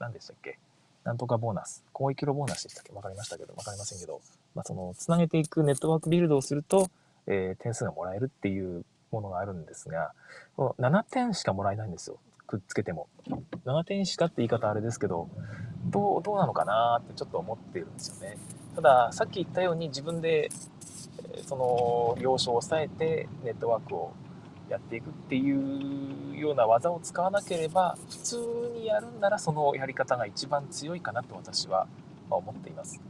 [0.00, 0.58] 何でしたっけ？
[1.04, 1.84] なんとかボーナス。
[1.96, 2.92] 広域路ボーナスでしたっけ？
[2.92, 4.20] わかりましたけど、わかりませんけど、
[4.56, 6.88] まあ、その、つなげていくネットワークビルドをすると、
[7.28, 10.10] えー、点数がもらえるっていうものがあるんですが、
[10.56, 12.18] この7点しかもらえないんですよ。
[12.48, 13.06] くっつけても。
[13.66, 15.28] 7点しかって言い方あれですけど、
[15.84, 18.36] どう、どうなのかなってちょっと思ってるんですよね。
[18.74, 20.48] ただ、さっき言ったように自分で、
[21.46, 24.12] その、要所を抑えてネットワークを
[24.68, 28.36] やっていくっていうような技を使わなければ普通
[28.74, 31.86] にやるんならそのやり方が一番強いかなと私は
[32.28, 33.00] 思っています。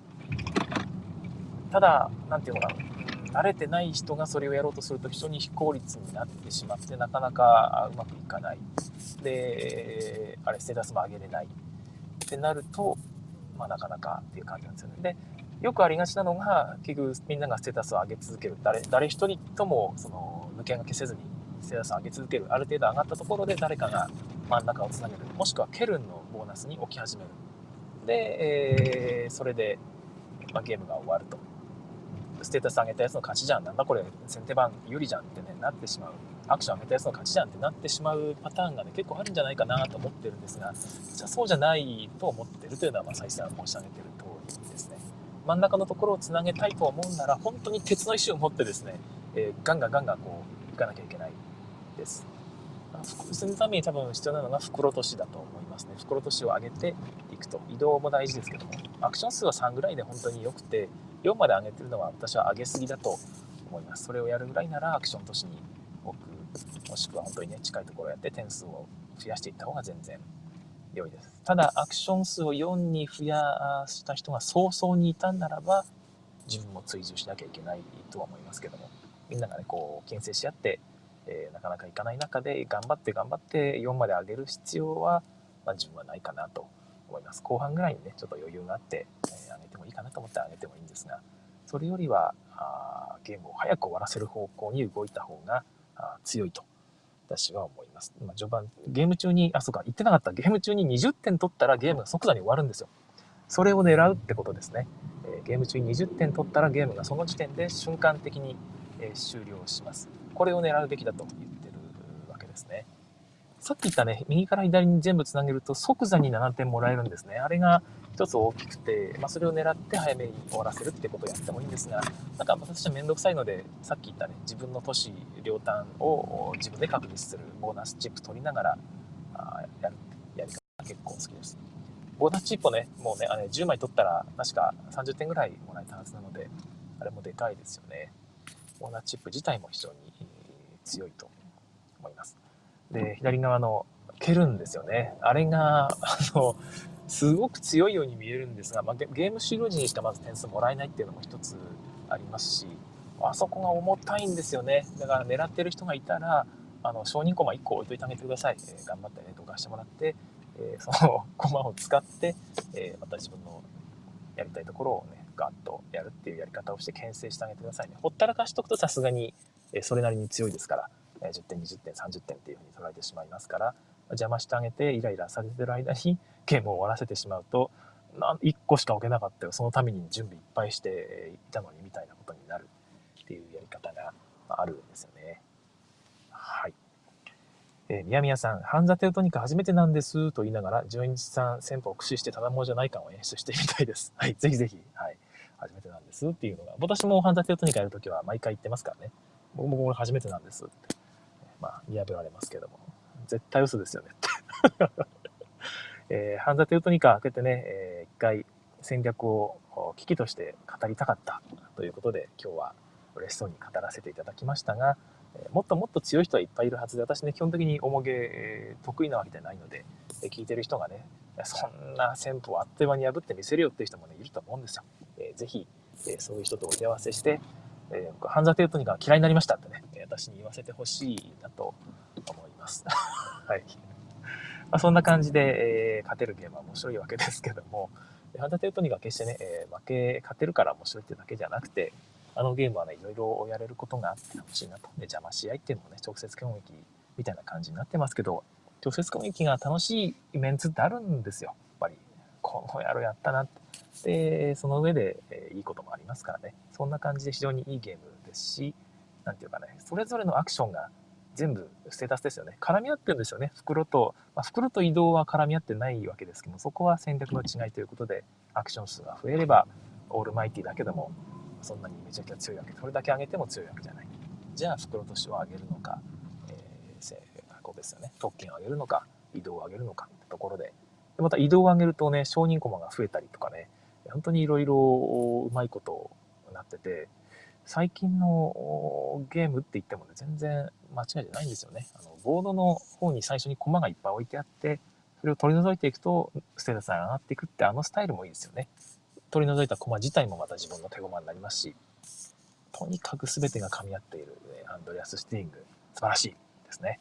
[1.71, 3.41] ただ何て言うのかな。
[3.41, 8.59] 慣れてない人がそれをやろうとすると非常に非効率になってしまってなかなかうまくいかない。
[9.23, 11.47] であれステータスも上げれない。
[11.47, 12.97] ってなると、
[13.59, 14.95] まあ、なかなかっていう感じなんですよね。
[15.03, 15.17] で
[15.61, 18.57] よくありがちなのが結局みんながステータスを上げ続ける。
[18.63, 21.21] 誰誰一人ともその抜け駆けせずに
[21.67, 24.09] ステータス上げ続けるある程度上がったところで誰かが
[24.49, 27.31] 真ん中をつなげるもしくはケルンのボーナスに置き始める。
[28.07, 29.79] で、えー、それで、
[30.55, 31.39] まあ、ゲームが終わると
[32.41, 33.85] ステータス上げたやつの勝ちじゃんなんだ。
[33.85, 36.13] これ先手番有利じゃんってねなってしまう。
[36.47, 38.37] アクション上げたやつの勝ちじゃんってなってしまう。
[38.41, 44.25] パターンがね結構あるんじゃないかなと思ってるんですがじゃそうじゃないと思ってるというのは、まあ、再三申し上げてる通
[44.65, 44.99] りですね。
[45.45, 48.95] 真ん中のところをつなげたいと思うなら本当に鉄の意志を持ってですね、
[49.35, 51.33] えー、ガンガンガンガンこういかなきゃいけない。
[51.97, 52.27] です。
[53.33, 55.95] そのために多分必要なのが袋としだと思いますね。
[55.99, 56.95] 袋としを上げて
[57.33, 57.61] いくと。
[57.69, 60.89] 移動も大事ですけども、アクション数は3ぐらいで本当に良くて、
[61.23, 63.19] 4まで上げてるのは私は上げすぎだと
[63.69, 64.05] 思います。
[64.05, 65.59] それをやるぐらいならアクション都市に
[66.05, 68.87] 置く、もしくは本当にね、近いところをやって点数を
[69.19, 70.19] 増やしていった方が全然
[70.95, 71.33] 良いです。
[71.45, 75.85] ただ、アクション数を4に増やした人が早々にいたんならば、
[76.49, 78.89] 自分も追従しなきゃいけないとは思いますけども、
[79.29, 80.81] みんながね、こう、牽制し合って、
[81.27, 85.23] えー、なかなかいかない中で頑張って頑張って4まで上げる必要は、
[85.65, 86.67] まあ、自分はないかなと
[87.09, 91.21] 思います後半ぐらいにねちょっと余裕があって、えー、上げてもいいかなと思って上げてもいいんですが
[91.67, 95.65] それよりはあゲームを早く終わらせる方向に動いた方が
[95.97, 96.65] あ強いと
[97.29, 98.15] 私は思います。
[98.25, 100.33] まあ、序盤、ゲーム中に、あ、そうか、言ってなかった。
[100.33, 102.89] ゲーム中に20点取ったらゲームが即座に終わるんですよ。
[103.49, 104.87] それを狙うってことですね。
[105.25, 108.57] えー、ゲーム中に20点取ったらゲームがその時点で瞬間的に、
[109.01, 110.09] えー、終了します。
[110.37, 111.73] これを狙うべきだと言ってる
[112.31, 112.87] わけですね。
[113.59, 117.39] さっき言ったね、右から左に全部つなげると即座に7点もらえるんですね。
[117.39, 117.83] あれが
[118.13, 122.03] 一つ大きくて、まあ、それを狙って早めに終わらせるってことをやってもいいんですが、
[122.39, 125.13] なんか私はめんどくさいので、さっき言ったね、自分の都市、
[125.43, 128.79] 両端を自分で確立するボーナスチップ取りながら
[129.35, 129.97] あやる
[130.37, 131.59] やり方が結構好きです。
[132.19, 136.49] ボーナスチップをね、もうね、あれ10枚取ったら確か30点ぐらいもらえたはずなので、
[137.01, 138.13] あれもでかいですよね。
[138.81, 140.13] ボーナスチップ自体も非常に
[140.85, 141.29] 強いと
[142.01, 142.37] 思います。
[142.91, 143.87] で、左側の
[144.19, 145.15] 蹴るんですよね。
[145.21, 146.57] あれが、あの、
[147.09, 151.57] すごく強いように見えるんですが、まあ、ゲーム終了時にしかまず点数もらえないっていうのも一つ
[152.09, 152.67] ありますし、
[153.21, 154.87] あそこが重たいんですよね。
[154.99, 156.47] だから狙ってる人がいたら、
[156.83, 158.57] あの、承認コマ1個置いといてあげてください。
[158.59, 160.15] えー、頑張ってね、動かしてもらって、
[160.59, 162.37] えー、その駒を使って、
[162.75, 163.63] えー、また自分の
[164.37, 167.97] やりたいところをね、ガッとやるっていうやり方をして牽制してあげてくださいね。
[168.03, 169.35] ほったらかしとくとさすがに、
[169.73, 170.91] えそれなりに強いですから、
[171.23, 173.75] え10点、20点、30点っていうふうに取られてしまいますから、
[174.11, 177.71] 邪魔してあげてイライラされてる間にゲームを終わらせてしまうと、
[178.43, 179.53] 1個しか置けなかったよ。
[179.53, 182.69] そのために準備いっぱいしていたのにみたいなことになる
[183.23, 184.13] っていうやり方が
[184.49, 185.43] あるんですよね。
[186.31, 186.75] はい。
[187.89, 194.13] えー、宮宮さん、ハンザテウトニカ初めてなんですと言いながら、純一さん、先方を駆使してただものじゃない感を演出してみたいです。
[194.17, 195.19] はい、ぜひぜひ、はい、
[195.59, 199.13] 初めてなんですっていうのが、私もハンザテウトニカやるときは毎回言ってますからね。
[199.55, 200.97] 僕もこれ初めてなんですって。
[201.61, 202.79] まあ、見破られますけども。
[203.27, 204.93] 絶対嘘ですよねって
[206.09, 208.47] えー、ハンザテウトニカ開けてね、えー、一回
[208.81, 209.59] 戦略を
[209.97, 211.43] 危機として語りたかった
[211.75, 212.75] ということで、今日は
[213.17, 214.97] 嬉しそうに語らせていただきましたが、
[215.35, 219.85] えもっともっと強い人はいっぱいいるはずで、私ね、基本的に重げ、得意なわけじゃないので、
[220.23, 221.05] え聞いてる人がね、
[221.45, 224.85] そんな戦法をあっという間に破ってみせるよっていう人もね、いると思うんですよ。
[225.19, 225.67] えー、ぜひ、
[226.09, 227.41] えそういう人とお手合わせして、
[227.91, 231.75] えー、ハンザテウトニカが嫌いになりましたってね、私に言わせてほしいなと
[232.29, 232.85] 思います。
[233.47, 233.63] はい。
[234.71, 237.91] まあ、そんな感じで、えー、勝てるゲームは面白いわけですけども、
[238.39, 241.93] ハンザテウトニカ決してね、えー、負け、勝てるから面白いってだけじゃなくて、
[242.35, 244.89] あのゲームはね、いろいろやれることがあって楽しいなと。
[244.99, 246.73] で、邪魔し合いっていうのもね、直接攻撃
[247.17, 248.45] みたいな感じになってますけど、
[248.85, 251.51] 直接攻撃が楽しいメンツってあるんですよ。
[251.51, 251.97] やっぱり。
[252.43, 253.61] この野郎やったなって。
[254.03, 256.55] で、その上で、え、いいこともありますからね。
[256.73, 258.75] そんな感じで非常にいいゲームですし、
[259.25, 260.91] なんていうかね、それぞれのアクションが
[261.35, 262.57] 全部ステータスですよね。
[262.61, 263.53] 絡み合ってるんですよね。
[263.55, 268.25] 袋と、まあ、袋と移動は絡み合ってないわけですけども、そこは戦略の違いということで、
[268.55, 269.67] アクション数が増えれば、
[270.11, 271.11] オールマイティだけども、
[271.67, 274.07] そんなにめちゃくちゃ強いわけそれだけ上げても強いわけじゃない
[274.55, 275.99] じゃあ袋としを上げるのか、
[276.49, 277.17] えー、
[277.63, 280.73] こうですよね特権を上げるのか移動を上げるのかってところで
[281.17, 283.69] でまた移動を上げるとね承認駒が増えたりとかね
[284.13, 286.11] 本当にいろいろうまいこと
[286.53, 287.09] なってて
[287.65, 291.89] 最近のゲームって言ってもね全然間違いじゃないんですよね。
[291.95, 294.81] あのボードの方に最初に駒がいっぱい置いてあって
[295.21, 298.69] それを取り除いていくとステータスが上がっていくってあのスタイルもいいですよね。
[299.31, 301.77] 取り除いた駒自体もまた自分の手駒になりますし、
[302.73, 307.01] とにかく全てが噛み合っている、ね、アンドレアス・スティング、素晴らしいですね。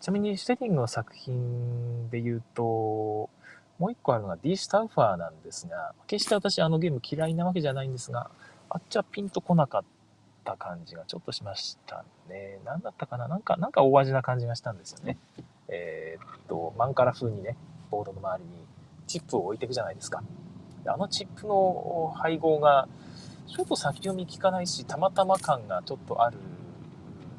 [0.00, 3.30] ちなみに、スティングの作品で言うと、
[3.78, 8.30] もう一個あるのが D スタウファーなんですが、決して私あのゲーム嫌いなわけじゃないんですが、
[8.70, 9.84] あっちはピンとこなかっ
[10.44, 12.60] た感じがちょっとしましたね。
[12.64, 13.28] 何だったかな？
[13.28, 15.18] なんか、なんか大味な感じがしたんですよね。
[15.68, 17.56] えー、っと、マンカラ風にね、
[17.90, 18.64] ボードの周りに
[19.06, 20.22] チップを置いていくじゃないですか。
[20.86, 22.88] あのチップの配合が
[23.46, 26.38] ちょっと先読み効かないし、たまたま感がちょっとある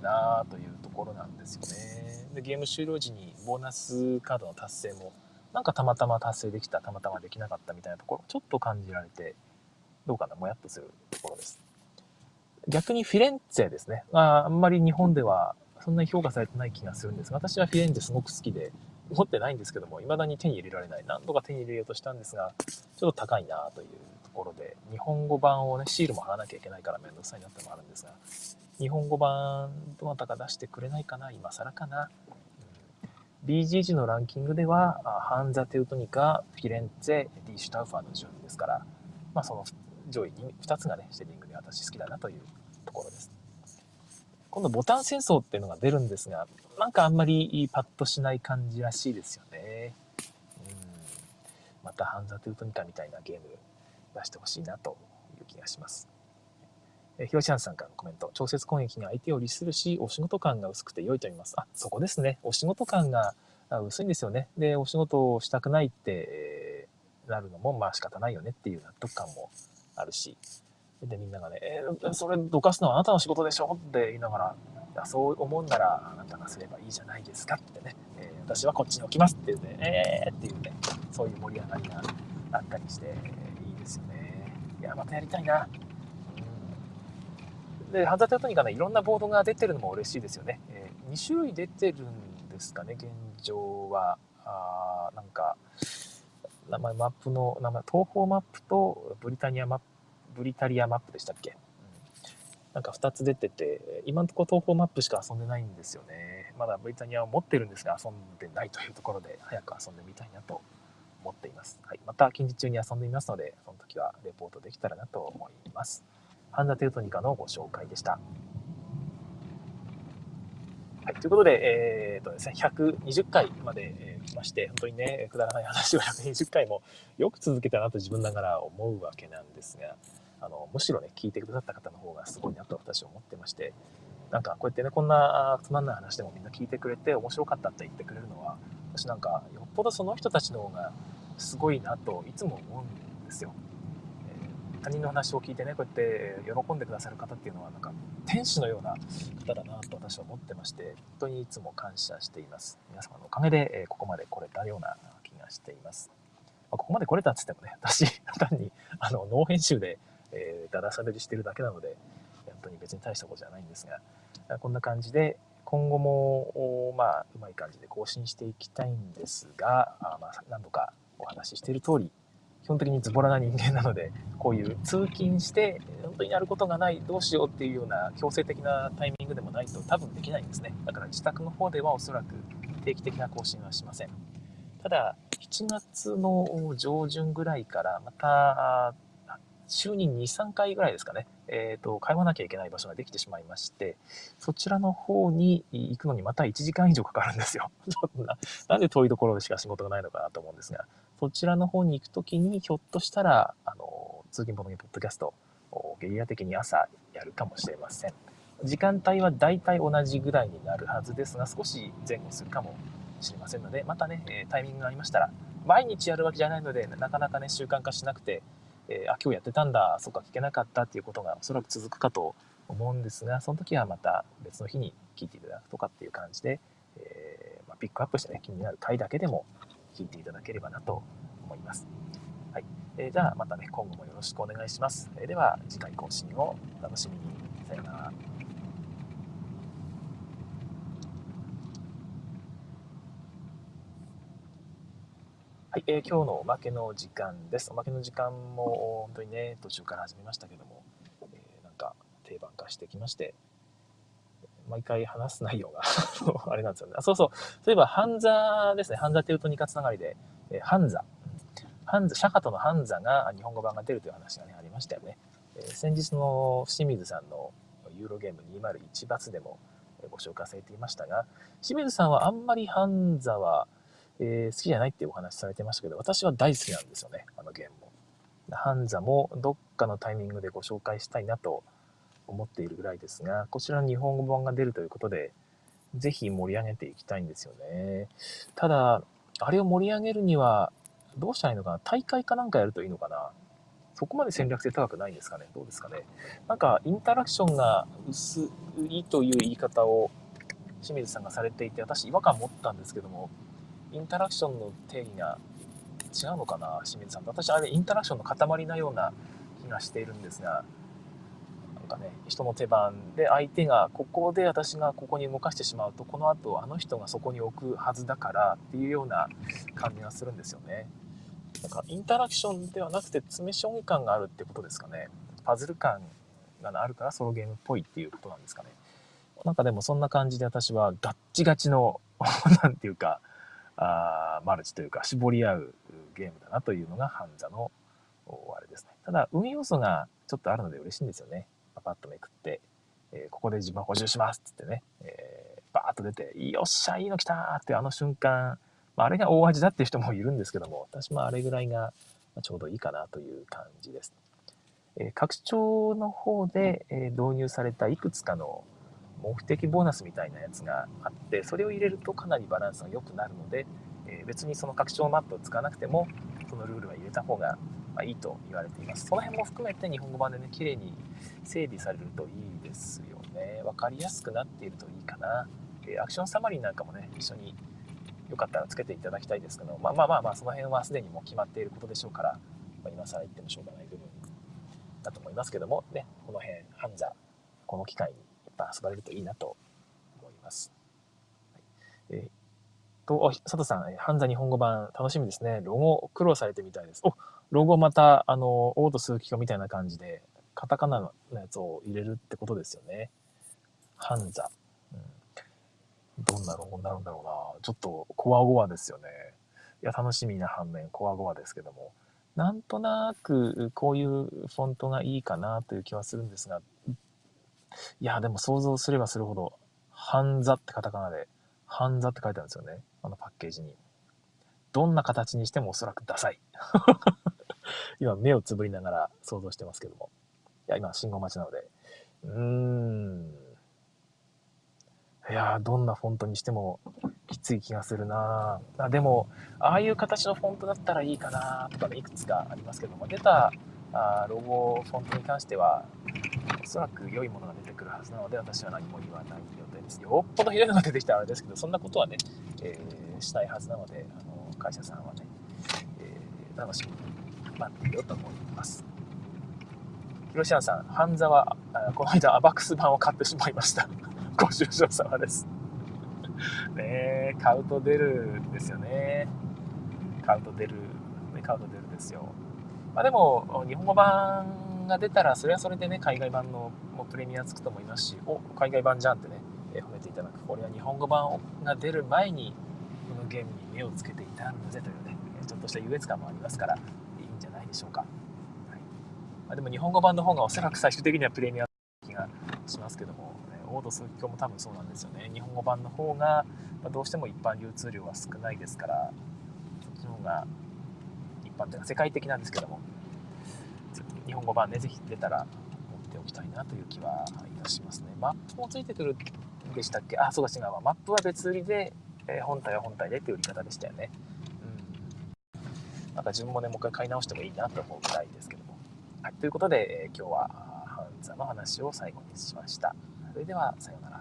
[0.01, 2.35] なというところなんですよね。
[2.35, 5.13] で、ゲーム終了時にボーナスカードの達成も、
[5.55, 9.35] なんかたまたま達成できた、たまたまできなかったみたいなところ、ちょっと感じられて、
[10.05, 11.61] どうかな、もやっとするところです。
[12.67, 14.03] 逆にフィレンツェですね。
[14.11, 18.73] ああんまり日本ではそんなに評価されてない気がするんですが、私はフィレンツェすごく好きで、
[19.13, 21.05] 持ってないんですけども、未だに手に入れられない。
[21.07, 22.53] 何度か手に入れようとしたんですが、
[22.97, 23.87] ちょっと高いなという
[24.23, 28.11] ところで、日本語版をね、シールも貼らなきゃいけないからめんどくさいなってもあるんですが、
[28.79, 32.09] 日本語版どなたか出してくれないかな今更かな、
[33.45, 38.85] ?BGG のランキングでは、ハンザ・テウトニカ、フィレンツェ、ディ・シュタウファーの順位ですから、
[39.33, 39.63] まあその
[40.09, 42.41] 上位に2つがね、シェディングで私好きだなという
[42.85, 43.31] ところです。
[44.49, 46.47] 今度ボタン戦争っていうのが出るんですが、
[46.79, 49.93] なんかあんまりパッとしない感じらしいですよね。
[50.69, 50.75] うん。
[51.83, 53.41] またハンザ・トゥートニカみたいなゲーム
[54.15, 54.97] 出してほしいなと
[55.39, 56.14] いう気がします。
[57.17, 58.29] えひろしゃんさんからのコメント。
[58.33, 61.53] 調節攻撃が相手を利するし、お仕事感が薄くて良いと思います。
[61.57, 62.39] あ、そこですね。
[62.43, 63.33] お仕事感が
[63.87, 64.47] 薄いんですよね。
[64.57, 69.49] で、お仕事をしたくないって、えー、なるのも、まあ仕方ないよねっていう納得感も
[69.95, 70.37] あるし、
[71.01, 74.55] で、みんながね、えー、それどかすのはあなたの仕事でしょって言いなが
[74.95, 80.73] ら、そう思うんならあなたがすればいいじゃないですかってね、えー、私はこっちに置きますって言うね、えーっていうね、
[81.11, 82.01] そういう盛り上がりが
[82.51, 83.13] あったりして、
[83.65, 84.53] いいですよね。
[84.81, 85.67] いや、またやりたいな。
[87.95, 90.59] で、ハンザテトニカね、いろんなボードが出てるのも嬉しいですよね。
[90.69, 93.07] えー、2種類出てるんですかね、現
[93.41, 94.17] 状は。
[94.43, 95.55] あなんか、
[96.69, 99.85] 名前、マップの名前、東方マップとブリタニアマップ
[100.35, 101.55] ブリタリアマップでしたっけ、うん、
[102.73, 106.53] なんか2つ出てて、今のところ東方マップしか遊んでないんですよね。
[106.59, 110.61] まだブリタニアを持ってるんですが遊んでないというところで、早く遊んでみたいなと
[111.23, 111.79] 思っています。
[111.83, 116.03] はい、また近日中に遊んでみますので、その時はレポートできたらなと思います。
[116.55, 118.17] ハンザテウトニカのご紹介でした。
[121.03, 126.81] はい、ということで、えーとですね、120回まで、えー、来まして、本当にね、くだらない話を120回も
[127.17, 129.97] よく続けたなと自分ながら思うわけなんですが、
[130.39, 133.73] あのむしろね、聞いてくださった方の方がすごいなと私は思ってまして、
[134.31, 138.57] なんかこうやってね、こんなつまんない話でもみんな聞いてくれて面白かったって言ってくれるのは、
[138.93, 140.93] 私なんかよっぽどその人たちの方が
[141.37, 143.53] すごいなといつも思うんですよ。
[144.85, 147.91] 他人の話を聞いてね、こうやって喜んでくださる方っていうのは、なんか
[148.27, 148.93] 天使のような
[149.47, 152.77] 方だなと私は思ってまして、本当にいつも感謝しています。
[152.91, 156.11] 皆様のおかげで、えここまで来れたような気がしています。
[156.69, 159.97] まここまで来れたっつってもね、私、単にあのノー編集で、
[160.31, 161.97] えー、だらしゃべりしてるだけなので、
[162.45, 172.11] 本当に別に大したことじゃないんですが、こんな感じで、今後も、まあ、うまい感じで更新していきたいんですが、あまあ、何度かお話ししている通り、
[172.65, 180.73] 基本的にズボラな人間なので、こういう通勤して、本当にやることがない、どうしようっていうような強制的なタイミングでもないと多分できないんですね。
[180.83, 182.33] だから自宅の方ではおそらく
[182.83, 184.09] 定期的な更新はしません。
[184.81, 188.95] ただ、7月の上旬ぐらいからまた
[189.67, 193.95] 週に2、3回ぐらいですかね、えっ、ー、と、通わなきゃいけない場所ができてしまいまして、
[194.39, 197.69] そちらの方に行くのにまた1時間以上かかるんですよ。
[197.89, 198.37] ちょっとな、
[198.69, 200.85] なんで遠いところでしか仕事がないのかなと思うんですが、
[201.19, 205.33] そちらの方に行くときに、ひょっとしたら、あの、通勤ボのゲポッドキャスト、
[205.99, 208.13] ゲリラ的に朝やるかもしれません。
[208.63, 212.75] 時間帯は大体同じぐらいになるはずですが、少し前後するかも
[213.21, 215.31] しれませんので、またね、タイミングがありましたら、
[215.65, 218.43] 毎日やるわけじゃないので、なかなかね、習慣化しなくて、
[218.87, 222.35] えー、あ、今日やってたんだ、そっか、聞けなかったっていうことがおそらく続くかと
[222.67, 226.59] 思うんですが、その時はまた別の日に聞いていただくとかっていう感じで、
[226.97, 229.45] えー、まあ、ピックアップしてね、気になる回だけでも
[229.95, 231.01] 聞いていただければなと
[231.45, 231.87] 思います。
[232.51, 232.65] はい。
[232.97, 235.09] えー、じゃあまたね、今後もよろしくお願いします。
[235.17, 237.23] えでは、次回更新をお楽しみに。
[237.69, 238.11] さようなら。
[245.71, 247.71] はい、えー、今日のおまけの時間です。
[247.71, 250.83] おまけの時間も本当にね、途中から始めましたけども、
[251.33, 253.33] えー、なんか定番化してきまして、
[254.69, 255.81] 毎回話す内容が
[256.51, 256.93] あれなんですよね。
[257.01, 257.29] そうそう。
[257.35, 258.97] そういえば、ハンザですね。
[258.97, 260.17] ハンザテウトニカつながりで、
[260.51, 261.03] えー、ハンザ。
[261.85, 265.17] ハンザ、シャカトのハンザが日本語版が出るという話がね、ありましたよね。
[265.55, 267.51] えー、先日の清水さんの
[267.91, 269.57] ユーロゲーム201バツでも
[270.09, 271.25] ご紹介されていましたが、
[271.61, 273.67] 清水さんはあんまりハンザは
[274.19, 277.91] えー、好きじゃないっていうお話されてましたけど、私は大好きなんですよね、あのゲームも。
[278.51, 281.63] ハンザもどっかのタイミングでご紹介したいなと
[282.27, 285.31] 思っているぐらいですが、こちら日本語版が出るということで、
[285.95, 288.09] ぜひ盛り上げていきたいんですよね。
[288.55, 289.03] ただ、
[289.39, 290.71] あれを盛り上げるには、
[291.17, 291.79] どうしたらいいのかな？
[291.79, 293.31] 大会かなんかやるといいのかな？
[293.93, 295.45] そこまで戦略性高くないんですかね？
[295.55, 296.03] どうですかね？
[296.49, 298.49] なんか、インタラクションが薄
[298.89, 300.11] いという言い方を
[300.81, 303.29] 清水さんがされていて、私違和感持ったんですけども、
[303.93, 305.37] インタラクションの定義が
[306.13, 306.81] 違うのかな？
[306.83, 307.23] 清水さん。
[307.23, 309.13] と私あれインタラクションの塊なような
[309.63, 310.65] 気がしているんですが
[311.85, 319.27] なんかね人の手番で相手がここで私がここに動かしてしまうとこの後あの人がそこに置くはずだからっていうような
[319.75, 320.89] 感じがするんですよね
[321.61, 325.09] なんかインタラクションではなくて詰め将棋感があるってことですかね
[325.43, 326.01] パズル感
[326.63, 328.69] があるからソロゲームっぽいっていうことなんですかね
[329.43, 332.01] なんかでもそんな感じで私はガッチガチの
[332.63, 333.19] なんていうか
[333.77, 335.75] あマルチというか絞り合う
[336.17, 337.69] ゲームだなというのがハンザの
[338.27, 338.89] あれですね。
[339.05, 341.47] ただ運要素がちょっとあるので嬉しいんですよね。
[341.75, 342.61] パパッとめくって、
[343.11, 348.57] えー、ここで自分補充しますっつってね、えー、バーッと出て、よっしゃ、いいの来たってあの瞬間、
[348.95, 351.93] まあ、あれが大味だっていう人もいるんですけども、私もあれぐらいが
[352.41, 354.13] ちょうどいいかなという感じです。
[354.97, 358.63] えー、拡張の方で、え導入されたいくつかの
[359.21, 363.65] 目的ボーナスみたいなやつがあってそれを入れるとかなりバランスが良くなるので、
[364.07, 366.07] えー、別にその拡張マップを使わなくても
[366.49, 367.57] そのルールは入れた方が
[367.95, 370.93] まあいいと言われていますその辺も含めて日本語版でね綺麗に
[371.43, 375.47] 整備されるといいですよね分かりやすくなっているといいかな、
[375.87, 377.55] え、アクションサマリーなんかもね一緒に
[378.29, 382.33] よかったらつけていただきたいですけどまあまあまあまあその辺はすでにもう決まっていることでしょうから、
[382.83, 384.07] まあ、今更言ってもしょうがない部分
[385.03, 387.13] だと思いますけどもねこの辺ハンザ
[387.65, 388.25] この機会に
[388.55, 389.55] ぱ遊ばれるといいなと
[390.19, 390.71] 思います。
[391.53, 391.63] はい、
[392.11, 395.61] えー、と、佐藤さん、ハンザ日本語版楽しみですね。
[395.63, 397.01] ロゴ苦労されてみたいです。
[397.03, 397.13] お、
[397.51, 400.21] ロゴまた、あの、オート数奇化みたいな感じで、
[400.53, 403.09] カタカナのやつを入れるってことですよね。
[403.97, 404.49] ハンザ。
[404.93, 407.25] うん、どんなロゴになるんだろう
[407.57, 407.61] な。
[407.61, 409.09] ちょっと、コワゴワですよね。
[409.83, 411.91] いや、楽しみな反面、コワゴワですけども。
[412.35, 416.61] なんとなく、こういうフォントがいいかなという気はするんですが、
[418.01, 419.53] いや、でも想像すればするほど、
[419.91, 421.27] ハンザってカタカナで、
[421.65, 422.81] ハンザって書いてあるんですよね。
[423.03, 423.73] あのパッケージに。
[424.73, 426.39] どんな形にしてもおそらくダサい。
[427.99, 430.09] 今、目をつぶりながら想像してますけども。
[430.67, 431.67] いや、今、信号待ちなので。
[432.23, 433.31] うーん。
[435.29, 436.79] いや、どんなフォントにしても
[437.27, 439.27] きつい気がするなあでも、
[439.59, 443.51] ああいう形のフォントだったらいいかなとかね、いくつかありますけども、出た
[443.91, 445.85] あロゴ、フォントに関しては、
[446.63, 450.01] おそらく良いものが出てくるはずなので、私は何も言わない予定です。
[450.01, 452.17] よっぽどひどいのが出てきたらあれですけど、そんなことはね、
[452.61, 455.25] えー、しないはずなので、あの会社さんはね、
[456.01, 457.14] えー、楽しみに
[457.57, 458.85] 待っていようと思います。
[460.31, 461.57] ヒロシアンさん、半沢、
[461.95, 463.87] この間アバックス版を買ってしまいました。
[464.37, 465.47] ご愁傷様です。
[466.75, 466.83] ね
[467.31, 469.27] え、買うと出るんですよね。
[470.25, 470.75] 買うと出る、
[471.33, 472.27] ね、買うと出るですよ。
[472.93, 479.35] まあでも、日本語版が出たら、それはそれでね、海外版のもプレミアつくと思いますし、お、海外版じゃんってね、
[479.73, 480.39] え褒めていただく。
[480.47, 482.53] これは日本語版が出る前に、
[483.09, 486.77] このゲームに目をつけていたんだぜというね、ちょっとした優越感もありますから、
[487.75, 488.01] しょうか。
[488.01, 488.09] はい
[489.47, 491.69] まあ、でも日本語版の方がおそらく最終的にはプレミアム
[492.07, 492.27] 気が
[492.65, 493.33] しますけども、
[493.71, 495.29] オード鈴木も多分そうなんですよね。
[495.33, 496.45] 日本語版の方が、
[496.83, 499.11] まどうしても一般流通量は少ないですから、
[499.81, 500.47] そっちの方が
[501.43, 502.79] 一般というか世界的なんですけども、
[504.25, 505.45] 日本語版ね、ぜひ出たら
[505.91, 507.25] 持っておきたいなという気は
[507.57, 508.07] いたしますね。
[508.19, 509.15] マップもついてくる
[509.73, 510.17] でしたっけ？
[510.17, 510.81] あ、そうだ違うわ。
[510.81, 511.93] マップは別売りで、
[512.27, 514.09] え、本体は本体でっていう売り方でしたよね。
[516.25, 518.77] か自分もね、もう一回買い直してもいいなと思うぐらいですけども。
[519.21, 519.33] はい。
[519.35, 520.49] ということで、えー、今日は
[520.85, 522.93] ハンザの話を最後にしました。
[523.31, 524.14] それでは、さようなら。